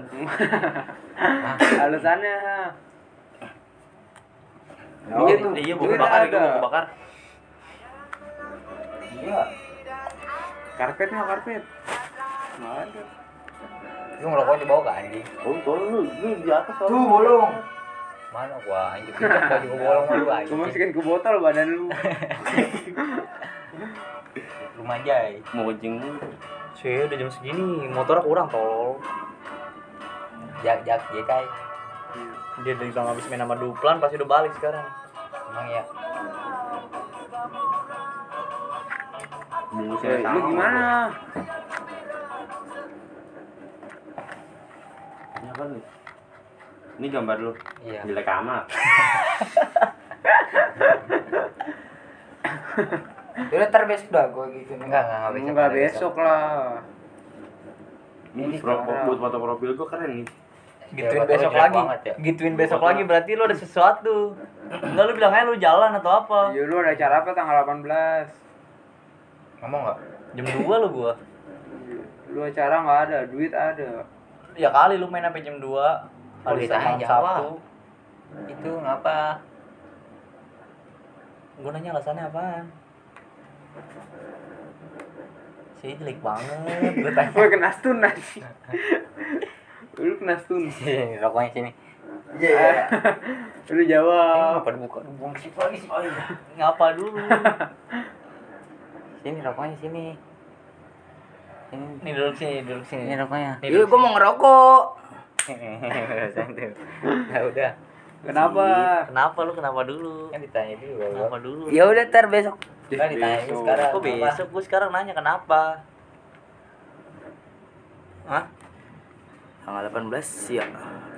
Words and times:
Alasannya. 1.89 2.37
Oh, 5.11 5.27
Iya 5.27 5.35
tuh. 5.41 5.51
Iya, 5.57 5.73
mau 5.75 5.85
kebakar, 5.89 6.21
gue 6.29 6.39
mau 6.39 6.53
kebakar. 6.61 6.85
Iya. 9.21 9.41
Karpet 10.77 11.09
nggak 11.09 11.29
karpet? 11.29 11.63
Nggak 12.61 12.75
ada. 12.85 13.03
Lu 14.21 14.27
ngerokok 14.29 14.57
di 14.61 14.67
bawah 14.69 14.83
kan 14.85 14.95
anjing? 15.01 15.27
Oh, 15.49 15.57
tolong 15.65 15.89
lu, 15.89 16.01
lu 16.05 16.29
di 16.45 16.51
atas 16.53 16.77
Tuh 16.77 17.05
bolong. 17.09 17.80
Mana 18.31 18.55
gua 18.63 18.95
anjing 18.95 19.15
baju 19.19 19.67
gua 19.67 19.79
bolong 19.83 20.05
sama 20.07 20.15
lu 20.15 20.25
Gua 20.25 20.35
anjing. 20.39 20.59
masukin 20.59 20.91
ke 20.95 21.01
botol 21.03 21.35
badan 21.43 21.67
lu. 21.69 21.87
Rumah 24.79 24.99
jai. 25.03 25.43
Mau 25.51 25.67
kencing 25.69 25.95
lu. 25.99 26.15
sih 26.79 27.05
udah 27.05 27.13
jam 27.13 27.29
segini 27.29 27.91
motornya 27.91 28.25
kurang 28.25 28.49
tol. 28.49 28.97
Jak 30.63 30.87
jak 30.87 31.03
jekai. 31.11 31.45
Dia 32.63 32.73
dari 32.77 32.89
bang 32.89 33.07
habis 33.09 33.27
main 33.29 33.41
sama 33.41 33.57
Duplan 33.57 33.99
pasti 33.99 34.17
udah 34.17 34.31
balik 34.31 34.53
sekarang. 34.57 34.87
Emang 35.51 35.69
ya. 35.69 35.83
Lu 39.71 40.41
gimana? 40.47 41.11
Ini 45.37 45.49
apa 45.49 45.63
nih? 45.67 45.85
Ini 47.01 47.07
gambar 47.09 47.37
lu. 47.41 47.53
Iya. 47.81 48.01
Jelek 48.05 48.29
amat. 48.29 48.65
Udah 53.51 53.67
ntar 53.67 53.83
besok 53.85 54.09
dah 54.11 54.27
gue 54.29 54.47
gitu 54.55 54.73
nih. 54.75 54.85
Enggak, 54.85 55.03
enggak, 55.03 55.19
enggak 55.19 55.33
besok. 55.33 55.49
Enggak 55.51 55.71
besok 55.73 56.15
lah. 56.17 56.45
Ini 58.31 58.57
pro- 58.63 58.85
buat 58.85 59.19
foto 59.19 59.37
profil 59.39 59.71
gua 59.75 59.89
keren 59.89 60.13
nih. 60.17 60.29
Gituin 60.91 61.19
Ya, 61.19 61.27
besok 61.29 61.53
lagi. 61.53 61.77
banget 61.77 62.01
ya. 62.03 62.15
Gituin 62.21 62.55
besok 62.55 62.81
lagi 62.81 63.03
berarti 63.03 63.31
lu 63.33 63.43
ada 63.43 63.57
sesuatu. 63.57 64.17
Enggak 64.71 65.05
lu 65.05 65.13
bilang 65.15 65.33
aja 65.33 65.45
lu 65.45 65.57
jalan 65.57 65.91
atau 65.95 66.11
apa? 66.17 66.41
Iya 66.51 66.63
lu 66.65 66.77
ada 66.77 66.91
acara 66.91 67.15
apa 67.21 67.31
tanggal 67.33 67.57
18? 67.61 68.27
Ngomong 69.61 69.81
enggak? 69.83 69.99
Jam 70.33 70.47
2 70.47 70.83
lu 70.83 70.89
gua. 70.93 71.13
Lu 72.29 72.41
acara 72.41 72.75
nggak 72.77 73.01
ada, 73.09 73.19
duit 73.27 73.51
ada. 73.51 74.07
Ya 74.55 74.69
kali 74.69 74.95
lu 74.95 75.07
main 75.07 75.23
sampai 75.23 75.43
jam 75.43 75.57
2. 75.57 75.67
Oh, 75.67 75.95
Hari 76.47 76.65
ditanya 76.65 76.87
malam 76.87 77.01
Jawa. 77.01 77.33
Sabtu. 77.37 77.51
Itu 78.47 78.71
ngapa? 78.81 79.39
Gua 81.61 81.71
nanya 81.75 81.93
alasannya 81.93 82.25
apaan? 82.27 82.65
Sih 85.81 85.97
jelek 85.97 86.19
banget. 86.21 86.93
Gua 87.01 87.13
tanya. 87.13 87.31
Gue 87.33 87.47
kena 87.49 87.71
stun 87.73 88.01
anjing. 88.01 88.45
Lu 90.01 90.15
kena 90.17 90.37
stun. 90.41 90.65
Rokoknya 91.21 91.51
sini. 91.53 91.71
Iya. 92.37 92.89
Lu 93.77 93.83
jawab. 93.85 94.65
Apa 94.65 94.69
dibuka 94.73 94.99
buang 95.17 95.37
sih 95.37 95.53
lagi 95.53 95.77
sih. 95.81 95.89
Oh 95.89 96.01
iya. 96.01 96.25
Ngapa 96.57 96.97
dulu? 96.97 97.17
Sini 99.21 99.41
rokoknya 99.45 99.77
sini. 99.77 100.17
Ini 101.71 101.87
Nih 102.03 102.13
duduk 102.17 102.35
sini, 102.35 102.65
ini 102.65 102.83
sini. 102.89 103.13
rokoknya. 103.15 103.61
Iya, 103.61 103.69
duduk 103.69 103.87
gua 103.87 103.93
sini. 103.93 104.05
mau 104.05 104.11
ngerokok. 104.17 104.83
Santai. 106.33 106.73
Ya 107.29 107.41
udah. 107.45 107.71
Kenapa? 108.21 108.65
Kenapa 109.09 109.39
lu 109.49 109.53
kenapa 109.57 109.81
dulu? 109.89 110.29
Kan 110.29 110.41
ditanya 110.45 110.75
dulu. 110.77 110.97
Kenapa 111.01 111.37
dulu? 111.41 111.63
Ya 111.73 111.83
udah 111.89 112.05
ntar 112.09 112.29
besok. 112.29 112.57
Kan 112.93 113.09
ditanya 113.09 113.39
Besok. 113.47 113.65
sekarang. 113.65 113.91
Kok 113.97 114.03
besok? 114.05 114.47
Gue 114.53 114.63
sekarang 114.67 114.89
nanya 114.93 115.15
kenapa? 115.17 115.81
Hah? 118.29 118.45
Tanggal 119.65 119.87
18 119.89 120.57
ya. 120.57 120.65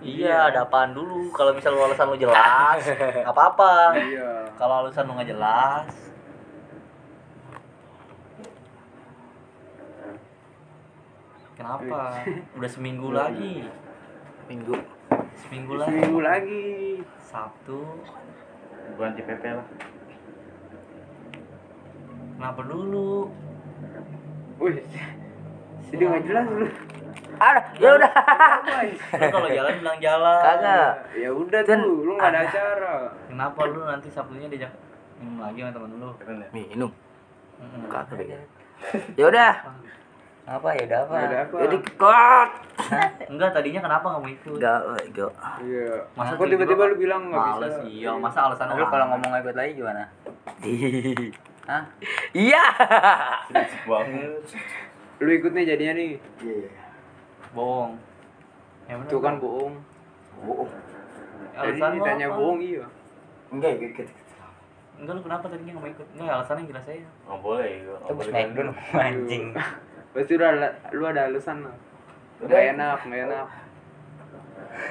Iya, 0.03 0.51
ada 0.51 0.67
apaan 0.67 0.93
dulu? 0.93 1.31
Kalau 1.31 1.55
misal 1.55 1.79
lu 1.79 1.83
alasan 1.87 2.11
lu 2.11 2.19
jelas, 2.19 2.83
nggak 3.23 3.31
apa-apa. 3.31 3.95
Iya. 3.95 4.51
Kalau 4.59 4.83
alasan 4.83 5.07
lu 5.07 5.15
nggak 5.15 5.31
jelas, 5.31 5.87
kenapa? 11.55 12.01
Udah 12.57 12.71
seminggu 12.71 13.13
lagi, 13.13 13.67
Minggu. 14.51 14.75
Seminggu 15.39 15.73
lagi. 15.79 15.89
Seminggu 15.89 16.21
lagi. 16.21 16.65
Sabtu, 17.23 17.81
Bukan 18.93 19.11
TPP 19.17 19.45
lah. 19.57 19.67
kenapa 22.37 22.61
dulu? 22.67 23.31
Wih. 24.59 24.83
Jadi 25.89 26.03
nggak 26.03 26.23
jelas 26.27 26.47
lu. 26.51 26.67
Ada, 27.39 27.61
ya 27.81 27.91
udah. 27.97 28.13
Kalau 29.33 29.49
jalan 29.49 29.73
bilang 29.81 29.99
jalan. 29.99 30.41
Kagak. 30.43 30.91
Ya 31.17 31.31
udah 31.33 31.61
Kan 31.65 31.79
tuh, 31.81 31.97
lu 32.05 32.13
nggak 32.19 32.31
ada 32.35 32.41
acara. 32.45 32.97
Kenapa 33.31 33.61
lu 33.67 33.81
nanti 33.87 34.09
Sabtunya 34.11 34.47
diajak 34.51 34.73
minum 35.23 35.39
lagi 35.39 35.59
sama 35.63 35.71
temen 35.73 35.99
lu? 36.03 36.11
Ya. 36.19 36.49
Minum. 36.53 36.91
Kagak. 37.89 38.19
Ya 39.15 39.25
udah. 39.31 39.53
Apa 40.43 40.75
ya 40.75 40.83
udah 40.91 40.99
apa? 41.07 41.15
Apa. 41.23 41.57
Jadi 41.63 41.77
kok. 41.95 42.49
Enggak, 43.31 43.51
tadinya 43.55 43.81
kenapa 43.87 44.07
nggak 44.11 44.23
mau 44.27 44.31
ikut? 44.31 44.59
Enggak, 44.59 44.81
enggak. 45.07 45.33
Iya. 45.63 45.95
Masa 46.19 46.33
Kok 46.35 46.47
tiba-tiba 46.51 46.83
lu 46.91 46.97
bilang 46.99 47.23
nggak 47.31 47.43
bisa? 47.47 47.55
Males, 47.55 47.77
iya. 47.87 48.11
Masa 48.19 48.39
alasan 48.51 48.75
Lu 48.75 48.87
kalau 48.91 49.07
ngomong 49.15 49.29
nggak 49.31 49.43
ikut 49.47 49.57
lagi 49.57 49.73
gimana? 49.79 50.03
Hah? 51.71 51.83
Iya. 52.35 52.65
Banget. 53.91 54.43
Lu 55.23 55.31
ikutnya 55.31 55.63
jadinya 55.63 55.95
nih. 55.95 56.19
bohong. 57.55 57.93
Ya 58.91 58.99
Tuh 59.07 59.23
kan 59.23 59.39
bohong. 59.39 59.79
bohong. 60.43 60.71
Alasan 61.55 62.03
ditanya 62.03 62.27
bohong 62.35 62.59
iya. 62.59 62.85
Enggak 63.55 63.79
ikut. 63.79 64.11
Enggak 64.99 65.13
lu 65.15 65.23
kenapa 65.23 65.47
tadinya 65.47 65.79
nggak 65.79 65.85
mau 65.87 65.93
ikut? 65.95 66.07
Enggak 66.19 66.35
alasannya 66.35 66.67
jelas 66.67 66.87
aja. 66.91 67.09
Nggak 67.31 67.41
boleh. 67.47 67.71
Nggak 67.87 67.99
Itu 68.03 68.13
boleh 68.19 68.33
naik 68.35 68.51
dulu 68.59 68.73
anjing. 68.99 69.45
Pasti 70.13 70.33
udah 70.37 70.49
ada- 70.51 70.77
lu 70.93 71.05
ada 71.05 71.21
alasan 71.27 71.65
lah. 71.65 71.77
Nggak 72.43 72.63
enak, 72.77 72.99
nggak 73.07 73.21
enak. 73.27 73.47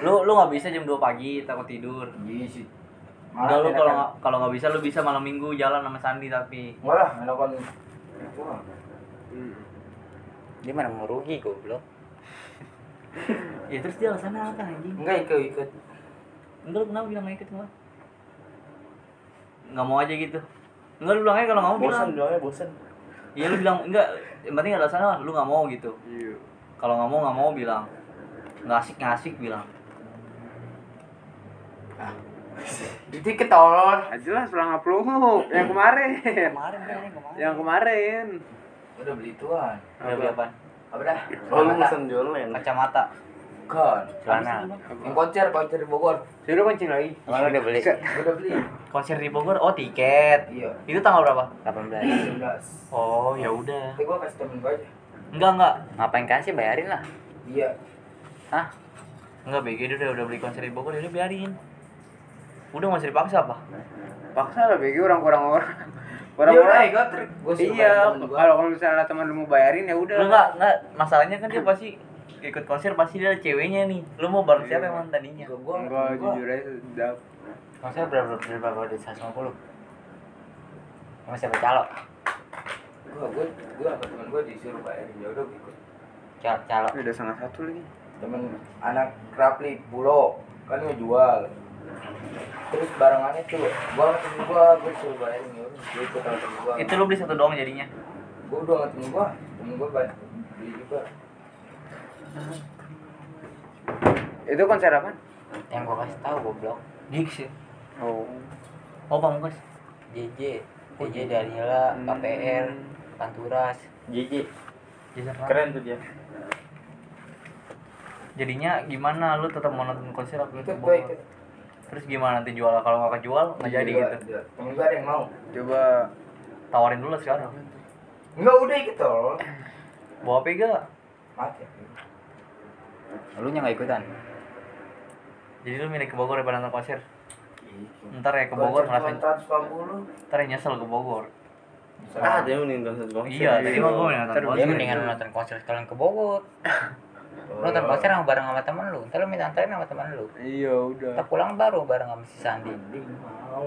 Lu 0.02 0.26
lu 0.26 0.32
nggak 0.34 0.52
bisa 0.54 0.68
jam 0.70 0.84
2 0.84 0.98
pagi 0.98 1.46
takut 1.46 1.66
tidur. 1.66 2.08
Iya 2.26 2.48
sih. 2.48 2.66
Enggak 3.32 3.58
lu 3.62 3.70
kalau 3.72 3.92
nggak 3.94 4.12
kalau 4.20 4.38
nggak 4.44 4.54
bisa 4.58 4.66
lu 4.68 4.80
bisa 4.80 5.00
malam 5.00 5.24
minggu 5.24 5.56
jalan 5.56 5.80
sama 5.80 6.00
Sandi 6.00 6.28
tapi 6.28 6.76
Enggak 6.82 6.96
lah, 6.98 7.10
enakan. 7.22 7.50
Hmm. 9.32 9.54
Dia 10.62 10.74
mana 10.76 10.90
mau 10.92 11.08
rugi 11.08 11.40
goblok. 11.40 11.82
ya 13.68 13.80
terus 13.84 13.96
dia 14.00 14.08
alasannya 14.12 14.40
apa 14.42 14.62
anjing? 14.64 14.96
Enggak 15.00 15.16
ikut 15.24 15.40
ikut. 15.54 15.70
Enggak 16.68 16.80
lu 16.82 16.88
kenapa 16.92 17.06
bilang 17.08 17.24
nggak 17.26 17.38
ikut 17.40 17.50
enggak? 17.52 17.70
Nggak 19.72 19.86
mau 19.88 19.98
aja 20.00 20.14
gitu. 20.14 20.40
Enggak 21.00 21.14
lu 21.16 21.22
bilang 21.24 21.38
aja 21.38 21.46
kalau 21.48 21.62
nggak 21.62 21.74
mau 21.74 21.80
bilang. 21.80 22.00
Bosan 22.00 22.16
bilangnya 22.16 22.40
bosan. 22.40 22.70
Iya 23.32 23.46
lu 23.48 23.56
bilang 23.64 23.88
enggak, 23.88 24.08
yang 24.44 24.56
penting 24.60 24.74
alasannya 24.76 25.24
lu 25.24 25.32
nggak 25.32 25.48
mau 25.48 25.64
gitu. 25.72 25.92
Iya. 26.04 26.36
Kalau 26.76 27.00
nggak 27.00 27.10
mau 27.10 27.20
nggak 27.24 27.38
mau 27.38 27.50
bilang. 27.56 27.84
Nggak 28.68 28.78
asik 28.84 28.96
nggak 29.00 29.14
asik 29.16 29.34
bilang. 29.40 29.66
Itu 33.16 33.30
ketolol. 33.36 34.00
Ah, 34.04 34.18
jelas 34.20 34.52
pulang 34.52 34.76
upload 34.76 35.48
yang 35.50 35.68
kemarin. 35.72 36.10
Kemarin 36.22 36.80
kan 36.84 36.98
kemarin. 37.10 37.38
Yang 37.40 37.54
kemarin. 37.58 38.26
Udah 39.02 39.14
beli 39.16 39.32
tuan. 39.40 39.78
Udah 40.04 40.16
beli 40.20 40.30
apaan? 40.30 40.52
Apa 40.92 41.02
dah? 41.08 41.20
Oh 41.50 41.64
lu 41.64 41.74
pesan 41.80 42.12
jualan. 42.12 42.52
Kacamata. 42.60 43.04
Bukan. 43.66 44.04
Celana. 44.26 44.56
Yang 45.04 45.14
konser, 45.16 45.46
konser 45.52 45.78
di 45.80 45.88
Bogor. 45.88 46.16
Lu 46.50 46.64
kencing 46.68 46.90
lagi. 46.92 47.10
Emang 47.24 47.40
lu 47.46 47.48
udah 47.54 47.64
beli? 47.64 47.80
Udah 47.82 48.34
beli. 48.36 48.52
Konser 48.92 49.18
di 49.18 49.30
Bogor, 49.32 49.58
oh 49.62 49.72
tiket. 49.72 50.52
Iya. 50.52 50.72
Itu 50.84 51.00
tanggal 51.00 51.24
berapa? 51.24 51.46
18. 51.64 52.40
19. 52.42 52.92
Oh, 52.92 53.34
ya 53.40 53.48
udah. 53.48 53.96
Tapi 53.96 54.04
gua 54.04 54.18
kasih 54.20 54.38
temen 54.42 54.58
gua 54.60 54.72
aja. 54.76 54.88
Enggak, 55.32 55.52
enggak. 55.56 55.76
Ngapain 55.96 56.26
kasih 56.28 56.52
bayarin 56.52 56.88
lah. 56.92 57.02
Iya. 57.48 57.70
Hah? 58.52 58.66
Enggak, 59.48 59.62
BG 59.64 59.80
dia 59.88 59.98
udah 59.98 60.10
udah 60.20 60.26
beli 60.28 60.40
konser 60.44 60.62
di 60.62 60.74
Bogor, 60.74 60.92
ya 60.92 61.02
udah 61.02 61.14
biarin. 61.14 61.52
Udah 62.72 62.86
nggak 62.88 63.02
usah 63.04 63.12
dipaksa 63.12 63.38
apa? 63.44 63.56
Paksa 64.32 64.62
lah 64.68 64.78
bagi 64.80 65.00
orang 65.00 65.20
kurang 65.24 65.44
orang. 65.48 65.70
Iya, 66.32 66.48
Orang 66.48 66.56
udah, 66.58 66.64
orang. 66.64 66.84
Iya, 67.60 67.90
bayar 67.92 68.08
temen 68.18 68.26
gua. 68.26 68.38
kalau 68.40 68.54
kalau 68.58 68.70
misalnya 68.72 69.06
teman 69.06 69.26
lu 69.30 69.36
mau 69.36 69.48
bayarin 69.52 69.86
ya 69.86 69.94
udah. 69.94 70.18
Enggak, 70.26 70.48
enggak. 70.58 70.76
Masalahnya 70.98 71.38
kan 71.38 71.48
dia 71.52 71.62
pasti 71.70 71.90
ikut 72.40 72.64
konser 72.64 72.96
pasti 72.96 73.20
dia 73.20 73.30
ada 73.30 73.40
ceweknya 73.40 73.86
nih. 73.86 74.02
Lu 74.18 74.28
mau 74.28 74.42
bareng 74.42 74.66
siapa 74.66 74.86
Iya. 74.86 74.92
emang 74.92 75.08
tadinya? 75.10 75.46
Gua- 75.48 75.84
gua 75.84 76.16
gua. 76.16 76.32
jujur 76.34 76.48
aja 76.48 76.64
sedap. 76.64 77.16
Maksudnya 77.82 78.08
berapa 78.08 78.34
berapa 78.38 78.60
berapa 78.62 78.82
di 78.88 78.98
150? 78.98 79.54
Sama 81.22 81.36
siapa 81.36 81.58
calo? 81.58 81.84
Gua 83.12 83.26
gua 83.28 83.46
gua 83.76 83.92
sama 83.92 84.06
temen 84.06 84.26
gua 84.30 84.42
disuruh 84.42 84.82
bayarin. 84.82 85.16
Ya 85.18 85.28
udah 85.30 85.44
gua 85.44 85.58
ikut. 85.58 85.76
Calo, 86.42 86.60
calo. 86.66 86.88
Ini 86.92 87.02
udah 87.02 87.14
setengah 87.14 87.38
satu 87.38 87.60
lagi. 87.66 87.84
Temen 88.18 88.42
anak 88.80 89.08
Rapli 89.34 89.72
Pulo 89.88 90.22
kan 90.66 90.80
ngejual. 90.80 91.40
Terus 92.72 92.90
barangannya 92.96 93.44
tuh, 93.46 93.60
gua 93.60 94.06
sama 94.08 94.18
temen 94.18 94.40
gua, 94.46 94.64
gua 94.78 94.90
disuruh 94.90 95.18
bayarin 95.18 95.52
ya 95.52 95.64
udah. 95.64 95.82
Gua 95.84 96.02
ikut 96.02 96.22
sama 96.22 96.38
temen 96.38 96.58
gua. 96.62 96.74
Itu 96.80 96.92
lu 96.96 97.04
beli 97.06 97.18
satu 97.20 97.34
doang 97.36 97.54
jadinya. 97.54 97.86
Gua 98.48 98.58
udah 98.62 98.76
sama 98.78 98.88
temen 98.90 99.08
gua, 99.12 99.26
temen 99.58 99.74
gua 99.76 99.90
beli 99.92 100.10
juga. 100.78 101.02
Itu 104.46 104.64
konser 104.68 104.92
apa? 104.92 105.12
Yang 105.72 105.84
gua 105.88 105.96
kasih 106.04 106.18
tahu 106.20 106.38
goblok. 106.44 106.78
Gigs 107.12 107.36
ya. 107.44 107.50
Oh. 108.00 108.28
Oh, 109.08 109.20
Pamungkas. 109.20 109.56
JJ, 110.12 110.64
JJ 110.98 111.16
Danila, 111.28 111.96
KPR, 111.98 112.68
Panturas. 113.16 113.78
JJ. 114.08 114.48
Keren. 115.48 115.76
Tuh 115.76 115.84
dia. 115.84 115.98
Jadinya 118.32 118.80
gimana 118.88 119.36
lu 119.36 119.52
tetap 119.52 119.72
mau 119.72 119.84
nonton 119.84 120.08
konser 120.16 120.40
apa 120.40 120.48
gua 120.50 120.64
Bogor? 120.64 120.96
ikut. 120.96 121.20
Terus 121.92 122.04
gimana 122.08 122.40
nanti 122.40 122.56
jual 122.56 122.72
kalau 122.80 123.04
nggak 123.04 123.20
kejual 123.20 123.60
nggak 123.60 123.72
jadi 123.72 123.92
Gua- 123.92 124.12
gitu. 124.16 124.40
gua 124.56 124.84
ada 124.88 124.96
yang 124.96 125.08
mau. 125.08 125.24
Coba 125.52 125.82
Tawarin 126.72 127.04
dulu 127.04 127.16
sekarang. 127.20 127.52
Enggak 128.40 128.56
udah 128.56 128.78
tol. 128.96 129.36
Bawa 130.24 130.38
apa 130.40 130.50
enggak? 130.50 130.82
Mati. 131.36 131.64
Lu 133.40 133.48
nya 133.50 133.60
nggak 133.64 133.76
ikutan? 133.80 134.02
Jadi 135.62 135.76
lu 135.78 135.88
milih 135.88 136.08
ke 136.10 136.16
Bogor 136.18 136.42
daripada 136.42 136.58
nonton 136.60 136.74
konser. 136.74 137.00
Ntar 138.20 138.34
ya 138.36 138.46
ke 138.50 138.56
Bogor 138.58 138.84
ngerasain. 138.84 139.16
150. 139.22 140.28
Ntar 140.28 140.38
ya 140.42 140.46
nyesel 140.50 140.74
ke 140.76 140.88
Bogor. 140.90 141.26
Ah, 142.18 142.42
dia 142.42 142.58
mending 142.58 142.82
nonton 142.82 143.08
konser. 143.14 143.40
Iya, 143.40 143.62
tadi 143.62 143.78
mah 143.78 143.92
gue 143.94 144.08
nonton 144.10 144.34
Ntar 144.34 144.42
Dia 144.42 144.50
konser. 144.50 144.68
mendingan 144.68 144.98
nonton 145.06 145.30
konser 145.32 145.56
sekalian 145.62 145.86
ke 145.86 145.96
Bogor. 145.96 146.42
Lu 147.52 147.62
nonton 147.62 147.84
konser 147.88 148.10
sama 148.12 148.26
bareng 148.28 148.46
sama 148.52 148.62
temen 148.66 148.86
lu. 148.92 149.00
Ntar 149.08 149.18
lu 149.22 149.28
minta 149.30 149.46
anterin 149.48 149.70
sama 149.72 149.86
temen 149.88 150.06
lu. 150.18 150.26
iya 150.42 150.74
udah. 150.74 151.14
Kita 151.16 151.24
pulang 151.30 151.56
baru 151.56 151.80
bareng 151.86 152.10
sama 152.10 152.24
si 152.28 152.38
Sandi. 152.42 152.74
Mau. 152.74 153.66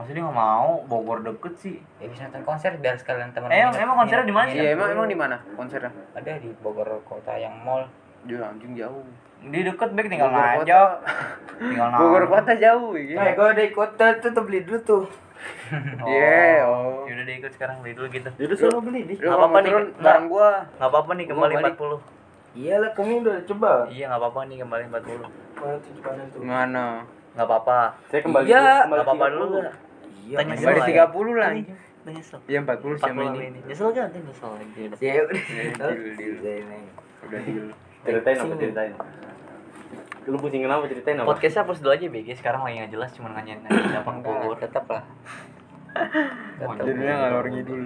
Maksudnya 0.00 0.22
nggak 0.24 0.38
mau, 0.38 0.80
Bogor 0.82 1.20
deket 1.20 1.54
sih. 1.54 1.76
Ya 2.00 2.08
bisa 2.08 2.24
nonton 2.24 2.40
konser 2.42 2.72
biar 2.74 2.96
sekalian 2.96 3.36
temen 3.36 3.52
Eh, 3.52 3.60
lu 3.60 3.76
emang 3.76 4.00
konsernya 4.00 4.24
di 4.24 4.32
mana 4.32 4.48
sih? 4.48 4.56
Iya, 4.56 4.72
emang 4.72 4.88
emang 4.90 5.06
di 5.06 5.18
mana 5.18 5.36
konsernya? 5.52 5.92
Ada 6.10 6.40
di 6.40 6.48
Bogor 6.56 6.88
kota 7.04 7.36
yang 7.36 7.52
mall. 7.60 7.84
Dia 8.24 8.40
anjing 8.42 8.72
jauh. 8.72 9.04
Di 9.42 9.60
deket 9.60 9.92
baik 9.92 10.08
tinggal 10.08 10.32
Bogor 10.32 10.40
aja. 10.40 10.56
kota. 10.56 10.80
Tinggal 11.68 11.88
Bogor 12.00 12.24
kota 12.26 12.52
jauh 12.56 12.96
ya. 12.96 13.16
Eh, 13.20 13.32
gua 13.36 13.52
udah 13.52 13.64
ikut 13.66 13.90
tuh, 13.94 14.30
tuh, 14.32 14.42
beli 14.42 14.64
dulu 14.64 14.80
tuh. 14.80 15.04
Iya, 16.02 16.64
oh. 16.64 17.04
Yaudah 17.04 17.24
deh 17.24 17.36
ikut 17.36 17.52
sekarang 17.52 17.80
beli 17.80 17.92
dulu 17.92 18.08
gitu. 18.08 18.28
Jadi 18.30 18.54
suruh 18.56 18.80
beli 18.80 19.04
di. 19.04 19.14
Lu 19.14 19.20
Nggak 19.20 19.28
kalau 19.30 19.46
apa-apa 19.46 19.58
nih, 19.60 19.72
bareng 20.00 20.26
gua. 20.26 20.50
Nggak 20.76 20.90
apa-apa 20.90 21.10
nih 21.12 21.26
kembali 21.28 21.52
Gua 21.52 21.60
balik. 21.60 21.74
40. 21.76 22.56
Iyalah, 22.56 22.90
kami 22.92 23.12
udah 23.20 23.36
coba. 23.46 23.70
Iya 23.86 24.04
nggak 24.08 24.20
apa-apa 24.20 24.40
nih 24.48 24.56
kembali 24.58 24.82
40. 24.88 25.28
Mana 26.00 26.22
tuh? 26.28 26.40
Mana? 26.40 26.86
Nggak 27.30 27.46
apa-apa. 27.46 27.78
Saya 28.10 28.20
kembali 28.20 28.44
Iya. 28.44 28.58
dulu, 28.58 28.64
kembali 28.66 28.88
Nggak 28.90 29.06
apa-apa 29.06 29.26
30. 29.28 29.36
dulu? 29.36 29.58
Iya. 30.30 30.36
Tanya. 30.38 30.54
Nyesel 30.54 30.70
lah 30.70 30.86
ya. 30.86 31.04
30 31.10 31.34
lah. 31.34 31.48
Tanya- 31.50 31.78
nyesel. 32.06 32.38
Iya 32.46 32.58
40 32.62 32.94
sama 32.96 33.20
40 33.20 33.34
ini. 33.34 33.46
ini. 33.50 33.58
Nyesel 33.66 33.88
kan? 33.90 34.06
Tanya 34.08 34.24
nyesel 34.24 34.48
lagi. 34.54 34.80
Ya 34.96 35.20
udah. 35.20 35.90
Deal. 37.30 37.66
Ceritain 38.00 38.36
apa 38.38 38.54
ceritain? 38.56 38.92
Lu 40.24 40.36
pusing 40.38 40.62
kenapa 40.62 40.86
ceritain 40.86 41.16
apa? 41.18 41.26
Podcastnya 41.26 41.60
hapus 41.66 41.78
dulu 41.80 41.90
aja 41.90 42.06
BG 42.06 42.28
Sekarang 42.38 42.62
lagi 42.62 42.76
nggak 42.78 42.92
jelas 42.92 43.10
Cuma 43.12 43.28
apa 43.32 43.42
ke 44.06 44.20
Bogor 44.20 44.56
tetap 44.56 44.84
lah 44.86 45.04
Jadinya 46.80 47.14
ngalor 47.18 47.46
ngidul. 47.50 47.82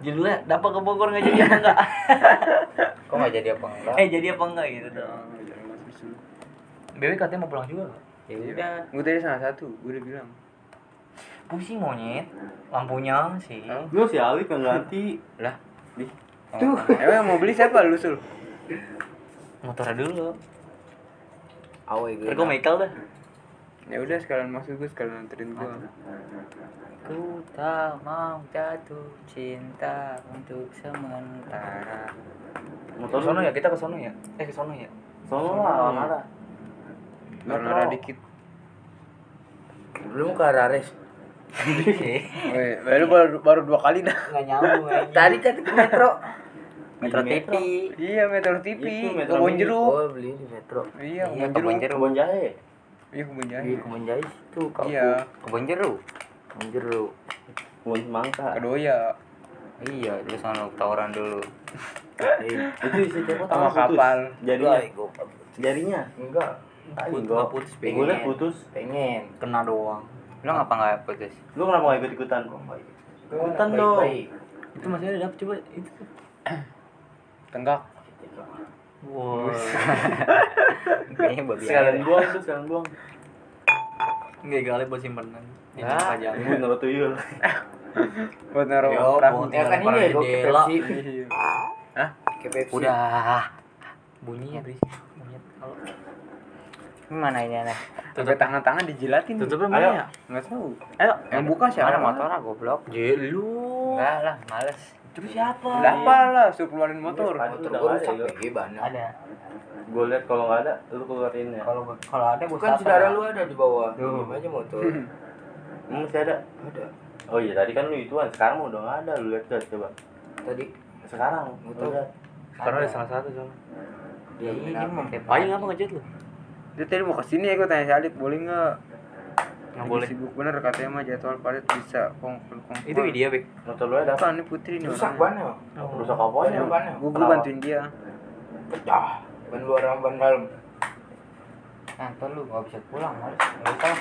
Judulnya 0.00 0.36
Dapat 0.46 0.70
ke 0.70 0.80
Bogor 0.80 1.08
nggak 1.12 1.22
jadi 1.22 1.40
apa 1.44 1.54
enggak 1.54 1.78
kok 3.04 3.14
nggak 3.14 3.32
jadi 3.32 3.48
apa 3.52 3.66
enggak 3.68 3.94
Eh 3.94 4.06
jadi 4.08 4.26
apa 4.32 4.44
enggak 4.48 4.66
gitu 4.70 4.88
dong 4.96 5.22
Bebe 6.94 7.14
katanya 7.14 7.40
mau 7.42 7.50
pulang 7.50 7.66
juga 7.66 7.84
ya 8.30 8.34
udah 8.38 8.70
Gue 8.94 9.02
tadi 9.02 9.18
salah 9.18 9.40
satu, 9.42 9.66
gue 9.82 9.90
udah 9.92 10.02
bilang. 10.02 10.28
Pusing 11.48 11.78
monyet 11.78 12.26
Lampunya 12.72 13.32
sih 13.38 13.62
Oh. 13.68 13.84
Lu 13.92 14.02
si 14.06 14.16
Alif 14.16 14.48
yang 14.48 14.62
ganti. 14.62 15.20
lah 15.38 15.54
Di. 15.94 16.06
tuh 16.56 16.76
Emang 16.96 17.16
yang 17.20 17.26
mau 17.28 17.38
beli 17.40 17.52
siapa 17.52 17.84
lu 17.84 17.96
sul? 17.96 18.16
Motornya 19.62 19.94
dulu 19.94 20.32
Awe 21.86 22.10
gue. 22.16 22.32
Gue 22.32 22.46
Michael 22.46 22.86
dah 22.86 22.92
Ya 23.90 23.98
udah 23.98 24.16
sekalian 24.16 24.54
masuk 24.54 24.78
gue 24.78 24.88
sekalian 24.88 25.26
anterin 25.26 25.52
gue. 25.52 25.68
ku 27.02 27.42
tak 27.50 27.98
mau 28.06 28.38
jatuh 28.54 29.10
cinta 29.26 30.14
untuk 30.30 30.70
sementara 30.70 32.06
Motor 32.94 33.18
Ke 33.18 33.26
sono 33.26 33.40
ya? 33.42 33.50
Kita 33.50 33.66
ke 33.68 33.76
sono 33.76 33.96
ya? 33.98 34.12
Eh 34.38 34.46
ke 34.46 34.54
sono 34.54 34.70
ya? 34.70 34.86
Sono 35.26 35.58
lah, 35.58 35.90
mana? 35.90 36.22
Nara 37.42 37.90
dikit. 37.90 38.14
Belum 40.14 40.30
ke 40.30 40.44
Rares. 40.46 40.88
Weh, 41.52 42.72
baru 42.86 43.04
baru, 43.06 43.36
baru 43.38 43.60
dua 43.62 43.78
kali 43.78 44.00
dah. 44.00 44.16
Nggak 44.32 44.44
nyambung 44.46 44.86
aja 44.88 45.04
Tadi 45.10 45.36
kan 45.38 45.54
ke 45.54 45.70
Metro. 45.70 46.10
Metro 46.98 47.20
TV 47.20 47.50
Iya, 47.98 48.24
Metro 48.26 48.56
TV, 48.62 48.84
Itu, 49.12 49.34
Mini. 49.36 49.58
jeruk. 49.58 49.90
Oh, 49.90 50.06
beli 50.08 50.30
di 50.32 50.46
Metro. 50.48 50.80
Iya, 50.96 51.24
iya 51.28 51.44
kebun 51.46 51.52
kebun 51.52 51.74
jeruk. 51.74 51.82
jeruk 51.82 51.96
Kebun 51.98 52.12
jahe. 52.14 52.46
Iya, 53.12 53.22
kebun 53.26 53.42
Di 53.42 53.52
jahe. 53.52 53.72
Kebun 53.76 54.02
Jais 54.06 54.30
itu 54.30 54.62
kau. 54.70 54.84
Iya, 54.86 55.08
kebun 55.42 55.62
jeruk 55.66 55.98
Kebun 56.48 56.68
jeruk. 56.70 57.10
Kebun 57.82 58.00
semangka. 58.00 58.48
kedoya. 58.54 58.98
iya 59.82 60.14
terus 60.22 60.38
sana 60.38 60.62
tawuran 60.78 61.10
dulu 61.10 61.42
Itu 62.78 62.96
isi 63.02 63.18
cepot 63.26 63.50
Sama 63.50 63.66
kapal. 63.66 64.30
Jadinya. 64.40 64.78
gue 64.78 65.08
Jadinya. 65.58 66.00
enggak. 66.14 66.50
Tadi 66.94 67.10
Put- 67.10 67.26
gua. 67.26 67.34
nggak 67.36 67.50
putus, 67.50 67.72
pengen. 67.82 68.22
putus. 68.22 68.56
Pengen. 68.70 69.22
Kena 69.36 69.66
doang 69.66 70.06
lo 70.42 70.50
ngapa 70.52 70.74
nggak 70.74 70.98
putus 71.04 71.34
Lu 71.54 71.62
kenapa 71.64 71.84
gak 71.86 71.98
ikut 72.00 72.12
ikutan? 72.16 72.42
Ikutan 73.28 73.68
dong. 73.72 74.02
Itu 74.72 74.86
masih 74.86 75.06
ada 75.08 75.18
dap 75.22 75.32
coba 75.36 75.54
itu 75.70 75.90
Tenggak. 77.48 77.80
Wow 79.02 79.50
kayaknya 81.18 81.42
babi 81.44 81.62
Sekalian 81.62 81.98
buang 82.02 82.26
tuh, 82.28 82.40
sekalian 82.40 82.64
buang. 82.66 82.86
Nggak 84.42 84.62
galip 84.64 84.86
buat 84.88 85.02
simpenan 85.02 85.44
Ini 85.72 85.82
pajang 85.82 86.34
Ini 86.34 86.58
naruh 86.58 86.78
tuyul. 86.78 87.12
Buat 88.50 88.66
naruh 88.66 88.90
Yo, 88.90 89.06
perahu. 89.16 89.36
buat- 89.42 89.52
Ya 89.52 89.62
kan 89.64 89.78
ini 89.80 89.96
ya 89.96 90.08
gue 90.08 90.22
ke 90.22 90.38
Dela. 90.40 90.62
Pepsi. 90.64 90.76
Iya. 90.80 91.26
Hah? 91.92 92.08
Udah 92.70 93.42
Bunyinya 94.22 94.60
berisik 94.60 94.86
Monyet 95.14 95.42
Kalau 95.58 95.74
gimana 97.04 97.38
ini 97.40 97.56
aneh 97.58 97.78
Sampai 98.12 98.36
tangan-tangan 98.36 98.84
dijilatin. 98.84 99.34
Tutupnya 99.40 99.68
mana 99.72 99.80
ya? 99.80 100.06
Enggak 100.28 100.44
tahu. 100.52 100.76
Ayo 101.00 101.12
Yang 101.32 101.44
buka 101.48 101.66
siapa? 101.72 101.88
mana 101.88 101.98
motor 102.00 102.26
ah 102.28 102.40
goblok 102.40 102.80
Je 102.92 103.08
lu 103.32 103.48
enggak 103.96 104.16
lah 104.20 104.36
males 104.52 104.80
Terus 105.12 105.28
siapa? 105.36 105.68
Lah 105.84 105.92
apa 105.92 106.16
lah, 106.32 106.46
suruh 106.48 106.72
keluarin 106.72 106.96
motor. 106.96 107.36
Ada 107.36 107.52
Motor 107.52 107.68
udah 107.68 107.80
gue 107.80 107.90
ada, 107.92 107.96
rusak. 108.00 108.14
BG 108.32 108.42
banyak. 108.56 108.80
ada 108.80 109.04
Gue 109.92 110.04
liat 110.08 110.24
kalau 110.24 110.44
nggak 110.48 110.60
ada, 110.64 110.74
lu 110.88 111.04
keluarin 111.04 111.48
ya. 111.52 111.62
kalau 111.68 111.82
kalau 112.00 112.26
ada 112.32 112.42
gue 112.48 112.56
Bukan 112.56 112.70
saudara 112.80 113.06
lu 113.12 113.20
ada 113.20 113.42
di 113.44 113.56
bawah. 113.56 113.92
Tuh. 113.92 114.08
Minjem 114.24 114.32
aja 114.32 114.48
motor. 114.48 114.80
Emang 115.92 116.00
masih 116.08 116.20
ada? 116.24 116.36
Ada. 116.40 116.84
Oh 117.28 117.38
iya 117.44 117.52
tadi 117.52 117.76
kan 117.76 117.92
lu 117.92 117.96
ituan, 118.00 118.28
sekarang 118.32 118.64
udah 118.64 118.80
nggak 118.80 118.96
ada. 119.04 119.12
Lu 119.20 119.36
lihat 119.36 119.44
lihat, 119.52 119.64
coba. 119.68 119.88
Tadi 120.48 120.64
Sekarang, 121.12 121.44
lu 121.60 121.72
lihat. 121.76 122.08
Sekarang 122.56 122.76
ada 122.80 122.88
salah 122.88 123.08
satu 123.12 123.28
sama 123.36 123.52
dia 124.42 124.50
ini 124.50 124.74
mau 124.90 125.06
kayak 125.06 125.22
Ayo 125.30 125.44
ngapa 125.54 125.64
ngejut 125.70 125.90
lu? 125.94 126.00
Dia 126.72 126.84
tadi 126.88 127.02
mau 127.04 127.12
ke 127.12 127.24
sini 127.28 127.52
ya, 127.52 127.54
gue 127.54 127.68
tanya 127.68 127.84
si 127.84 127.92
Alif, 127.92 128.14
boleh 128.16 128.38
nggak? 128.48 128.72
Nggak 129.72 129.86
boleh 129.88 130.04
Sibuk 130.04 130.32
bener 130.36 130.52
katanya 130.60 130.88
mah 130.92 131.02
jadwal 131.04 131.36
padat 131.40 131.64
bisa 131.64 132.12
kong 132.20 132.36
kong. 132.44 132.76
Itu 132.84 133.00
dia 133.08 133.32
Bek 133.32 133.48
Motor 133.64 133.86
lu 133.88 133.96
ada 133.96 134.12
apa? 134.12 134.28
Kan 134.28 134.36
ini 134.36 134.44
Putri 134.44 134.76
nih 134.76 134.88
Rusak 134.92 135.16
orangnya. 135.16 135.48
bannya. 135.72 135.84
Rusak 135.96 136.18
apanya? 136.20 136.60
Bannya 136.60 136.64
bannya. 136.68 136.92
Gue 137.00 137.08
gue 137.08 137.24
bantuin 137.24 137.56
dia. 137.56 137.80
Pecah. 138.68 139.06
Ban 139.48 139.60
luar 139.64 139.82
ban 140.00 140.14
dalam. 140.20 140.44
kantor 141.92 142.28
lu 142.36 142.40
nggak 142.48 142.62
bisa 142.68 142.78
pulang 142.88 143.14
males 143.20 143.36
nggak 143.36 143.96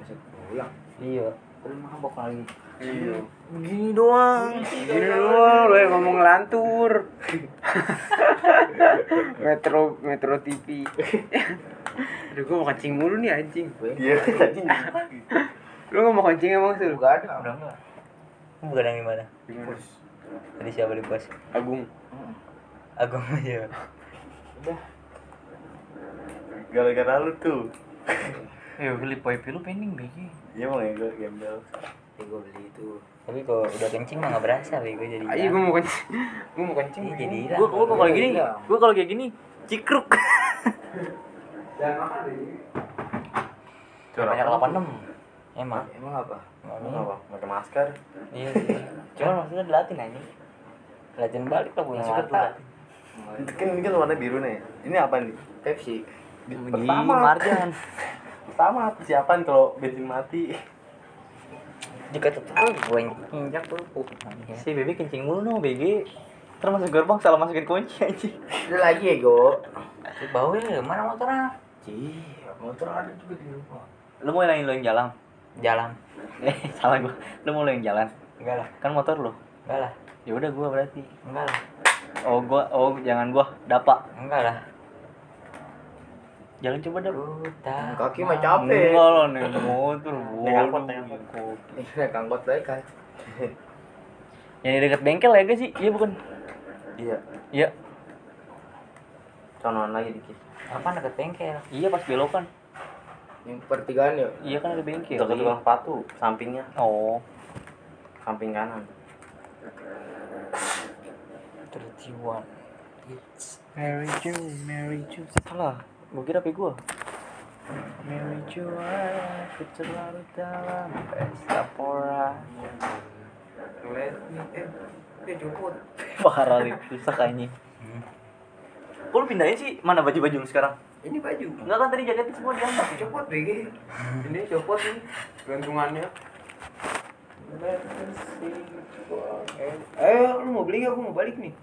Bisa 0.00 0.14
pulang. 0.48 0.70
iya 1.00 1.28
Terus 1.60 1.76
mabok 1.80 2.14
lagi. 2.16 2.44
Iya. 2.80 3.16
Gini 3.60 3.92
doang 3.92 4.56
Gini 4.64 5.04
doang, 5.04 5.68
lu 5.68 5.76
yang 5.76 5.92
ngomong 5.92 6.16
ngelantur. 6.16 6.92
Metro 9.44 10.00
Metro 10.00 10.34
TV. 10.40 10.88
Aduh, 12.32 12.42
gue 12.46 12.56
mau 12.56 12.66
kencing 12.72 12.96
mulu 12.96 13.20
nih 13.20 13.36
anjing. 13.36 13.68
Iya, 13.84 14.16
tadi. 14.24 14.64
Lu 15.92 15.96
nggak 16.00 16.14
mau 16.16 16.24
kencing 16.32 16.56
emang 16.56 16.72
sul? 16.80 16.96
Enggak 16.96 17.20
ada. 17.20 17.28
udah 17.44 17.52
enggak 17.60 17.76
Kamu 18.60 18.68
begadang 18.76 18.96
di 18.96 19.04
mana 19.04 19.24
Gimana? 19.48 19.76
tadi 20.60 20.70
siapa 20.70 20.92
di 20.96 21.04
pos 21.04 21.24
Agung. 21.52 21.84
Agung 22.96 23.24
aja 23.36 23.68
Gara-gara 26.70 27.14
lu 27.20 27.32
tuh. 27.42 27.68
Ya 28.80 28.96
beli 28.96 29.20
pipe 29.20 29.52
lu 29.52 29.60
pending 29.60 29.92
Bek 29.92 30.08
Iya 30.56 30.64
bang 30.70 30.80
ya 30.80 30.92
gue 30.96 31.10
gembel. 31.20 31.56
Ya 32.20 32.24
gue 32.28 32.40
beli 32.44 32.68
itu. 32.68 32.88
tapi 33.24 33.40
kalau 33.46 33.62
udah 33.64 33.88
kencing 33.88 34.18
mah 34.20 34.28
nggak 34.34 34.44
berasa 34.44 34.74
bego 34.82 35.04
jadi 35.06 35.24
Ayo 35.24 35.46
gue 35.48 35.60
mau 35.62 35.72
kencing. 35.72 36.04
Gue 36.52 36.64
mau 36.68 36.76
kencing. 36.76 37.02
Iya, 37.08 37.14
jadi 37.16 37.38
Gua 37.56 37.66
gua 37.72 37.84
kalau 37.88 38.04
kayak 38.04 38.16
gini, 38.20 38.28
gua 38.68 38.76
kalau 38.76 38.92
kayak 38.92 39.08
gini 39.08 39.26
cikruk. 39.70 40.06
Banyak 44.20 44.46
86. 44.52 44.84
emang 45.56 45.84
Emang 45.96 46.12
apa? 46.20 46.36
Apa? 46.68 47.16
Pakai 47.32 47.48
masker. 47.48 47.86
iya 48.36 48.52
sih 48.52 48.76
cuma 49.16 49.42
maksudnya 49.42 49.64
dilatih 49.64 49.96
aja 49.96 50.20
latihan 51.18 51.44
balik 51.50 51.72
lah 51.76 51.84
punya 51.84 52.04
mata 52.06 52.44
Itu 53.36 53.52
kan 53.52 53.66
ini 53.76 53.80
kan 53.84 53.92
warna 54.00 54.14
biru 54.16 54.38
nih. 54.40 54.62
Ini 54.86 54.96
apa 54.96 55.20
nih? 55.20 55.34
Pepsi. 55.60 56.06
Pertama. 56.48 57.12
marjan. 57.20 57.68
Pertama 58.48 58.96
persiapan 58.96 59.38
kalau 59.44 59.76
bensin 59.76 60.06
mati. 60.08 60.56
Jika 62.10 62.28
tetep 62.28 62.50
tuh 62.50 62.74
gue 62.74 63.00
injak 63.32 63.64
tuh 63.66 63.78
uh 63.94 64.06
Si 64.54 64.74
Bebe 64.74 64.92
kencing 64.92 65.22
mulu 65.24 65.40
no 65.40 65.62
BG. 65.62 66.02
Terus 66.60 66.72
masuk 66.76 66.90
gerbang 66.92 67.16
salah 67.16 67.40
masukin 67.40 67.64
kunci 67.64 68.04
anjing. 68.04 68.36
Ada 68.68 68.76
lagi 68.76 69.04
ya, 69.08 69.16
Go. 69.18 69.56
bau 70.28 70.52
ya 70.52 70.84
mana 70.84 71.08
motornya 71.08 71.48
Cih, 71.80 72.20
motor 72.60 72.92
ada 72.92 73.08
juga 73.16 73.40
di 73.40 73.48
rumah. 73.48 73.80
Lu 74.20 74.36
mau 74.36 74.44
yang 74.44 74.68
lu 74.68 74.72
yang 74.76 74.84
jalan? 74.84 75.06
jalan 75.64 75.90
Eh, 76.44 76.52
salah 76.76 77.00
gua. 77.00 77.14
Lu 77.42 77.56
mau 77.56 77.64
lu 77.64 77.72
yang 77.72 77.80
jalan? 77.80 78.04
enggak 78.36 78.56
lah 78.60 78.68
Kan 78.84 78.92
motor 78.92 79.16
lu. 79.16 79.32
enggak 79.64 79.88
lah 79.88 79.92
Ya 80.28 80.36
udah 80.36 80.50
gua 80.52 80.66
berarti. 80.68 81.00
enggak 81.24 81.48
lah 81.48 81.58
Oh 82.28 82.44
gua, 82.44 82.68
oh 82.68 82.92
jangan 83.00 83.32
gua, 83.32 83.48
dapak. 83.64 84.04
enggak 84.20 84.44
lah 84.44 84.56
Jalan 86.60 86.80
coba 86.84 86.98
dah. 87.00 87.12
ku 87.16 87.24
tak 87.64 87.96
Kaki 87.96 88.20
mah 88.20 88.36
capek. 88.36 88.92
Enggak 88.92 89.08
lah 89.08 89.26
naik 89.32 89.56
motor. 89.64 90.14
Naik 90.44 90.56
angkot, 90.60 90.82
naik 90.84 90.98
angkot. 91.08 91.58
naik 91.96 92.12
angkot 92.12 92.42
lagi 92.44 92.62
kan. 92.68 92.82
Yang 94.64 94.72
di 94.76 94.80
dekat 94.84 95.00
bengkel 95.00 95.32
ya 95.32 95.42
gak 95.48 95.56
sih? 95.56 95.70
Iya 95.80 95.90
bukan? 95.96 96.10
Iya. 97.00 97.16
Iya. 97.48 97.68
Conoan 99.64 99.92
lagi 99.96 100.12
dikit. 100.12 100.36
apa 100.70 100.94
deket 100.94 101.14
bengkel 101.16 101.58
Iya 101.72 101.88
pas 101.88 102.02
belokan. 102.04 102.44
Yang 103.48 103.58
pertigaan 103.64 104.20
ya. 104.20 104.28
Iya 104.44 104.58
kan 104.60 104.76
ada 104.76 104.84
bengkel. 104.84 105.16
Dekat 105.16 105.36
tukang 105.40 105.60
sepatu, 105.64 105.94
sampingnya, 106.20 106.64
Oh. 106.76 107.24
samping 108.20 108.52
kanan. 108.52 108.84
terjiwa 111.70 112.42
Mary 113.78 114.10
Jo, 114.18 114.34
Mary 114.66 115.00
Jo. 115.08 115.22
Salah. 115.46 115.78
Gua 116.10 116.26
kira 116.26 116.42
HP 116.42 116.50
gua. 116.50 116.74
Mary 118.02 118.42
Jo, 118.50 118.66
aku 118.74 119.62
terlalu 119.78 120.26
dalam 120.34 120.90
pesta 121.06 121.62
pora. 121.78 122.34
Let 123.86 124.18
me 124.34 124.42
eh, 124.58 124.66
eh 125.30 125.36
jemput. 125.38 125.78
Parah 126.26 126.66
nih, 126.66 126.74
susah 126.90 127.14
kayaknya. 127.14 127.46
Kok 129.14 129.18
lu 129.22 129.26
pindahin 129.30 129.54
sih? 129.54 129.78
Mana 129.86 130.02
baju-baju 130.02 130.42
lu 130.42 130.46
sekarang? 130.50 130.74
Ini 131.06 131.22
baju. 131.22 131.46
Enggak 131.62 131.78
kan 131.78 131.88
tadi 131.94 132.02
jaketnya 132.02 132.34
semua 132.34 132.52
diangkat. 132.58 132.86
Copot 133.06 133.24
BG. 133.30 133.48
Ini 134.26 134.40
copot 134.50 134.78
nih. 134.82 134.98
Gantungannya. 135.46 136.06
Eh, 139.94 140.30
lu 140.42 140.50
mau 140.50 140.66
beli 140.66 140.82
nggak? 140.82 140.90
Aku 140.90 141.02
mau 141.06 141.14
balik 141.14 141.38
nih. 141.38 141.54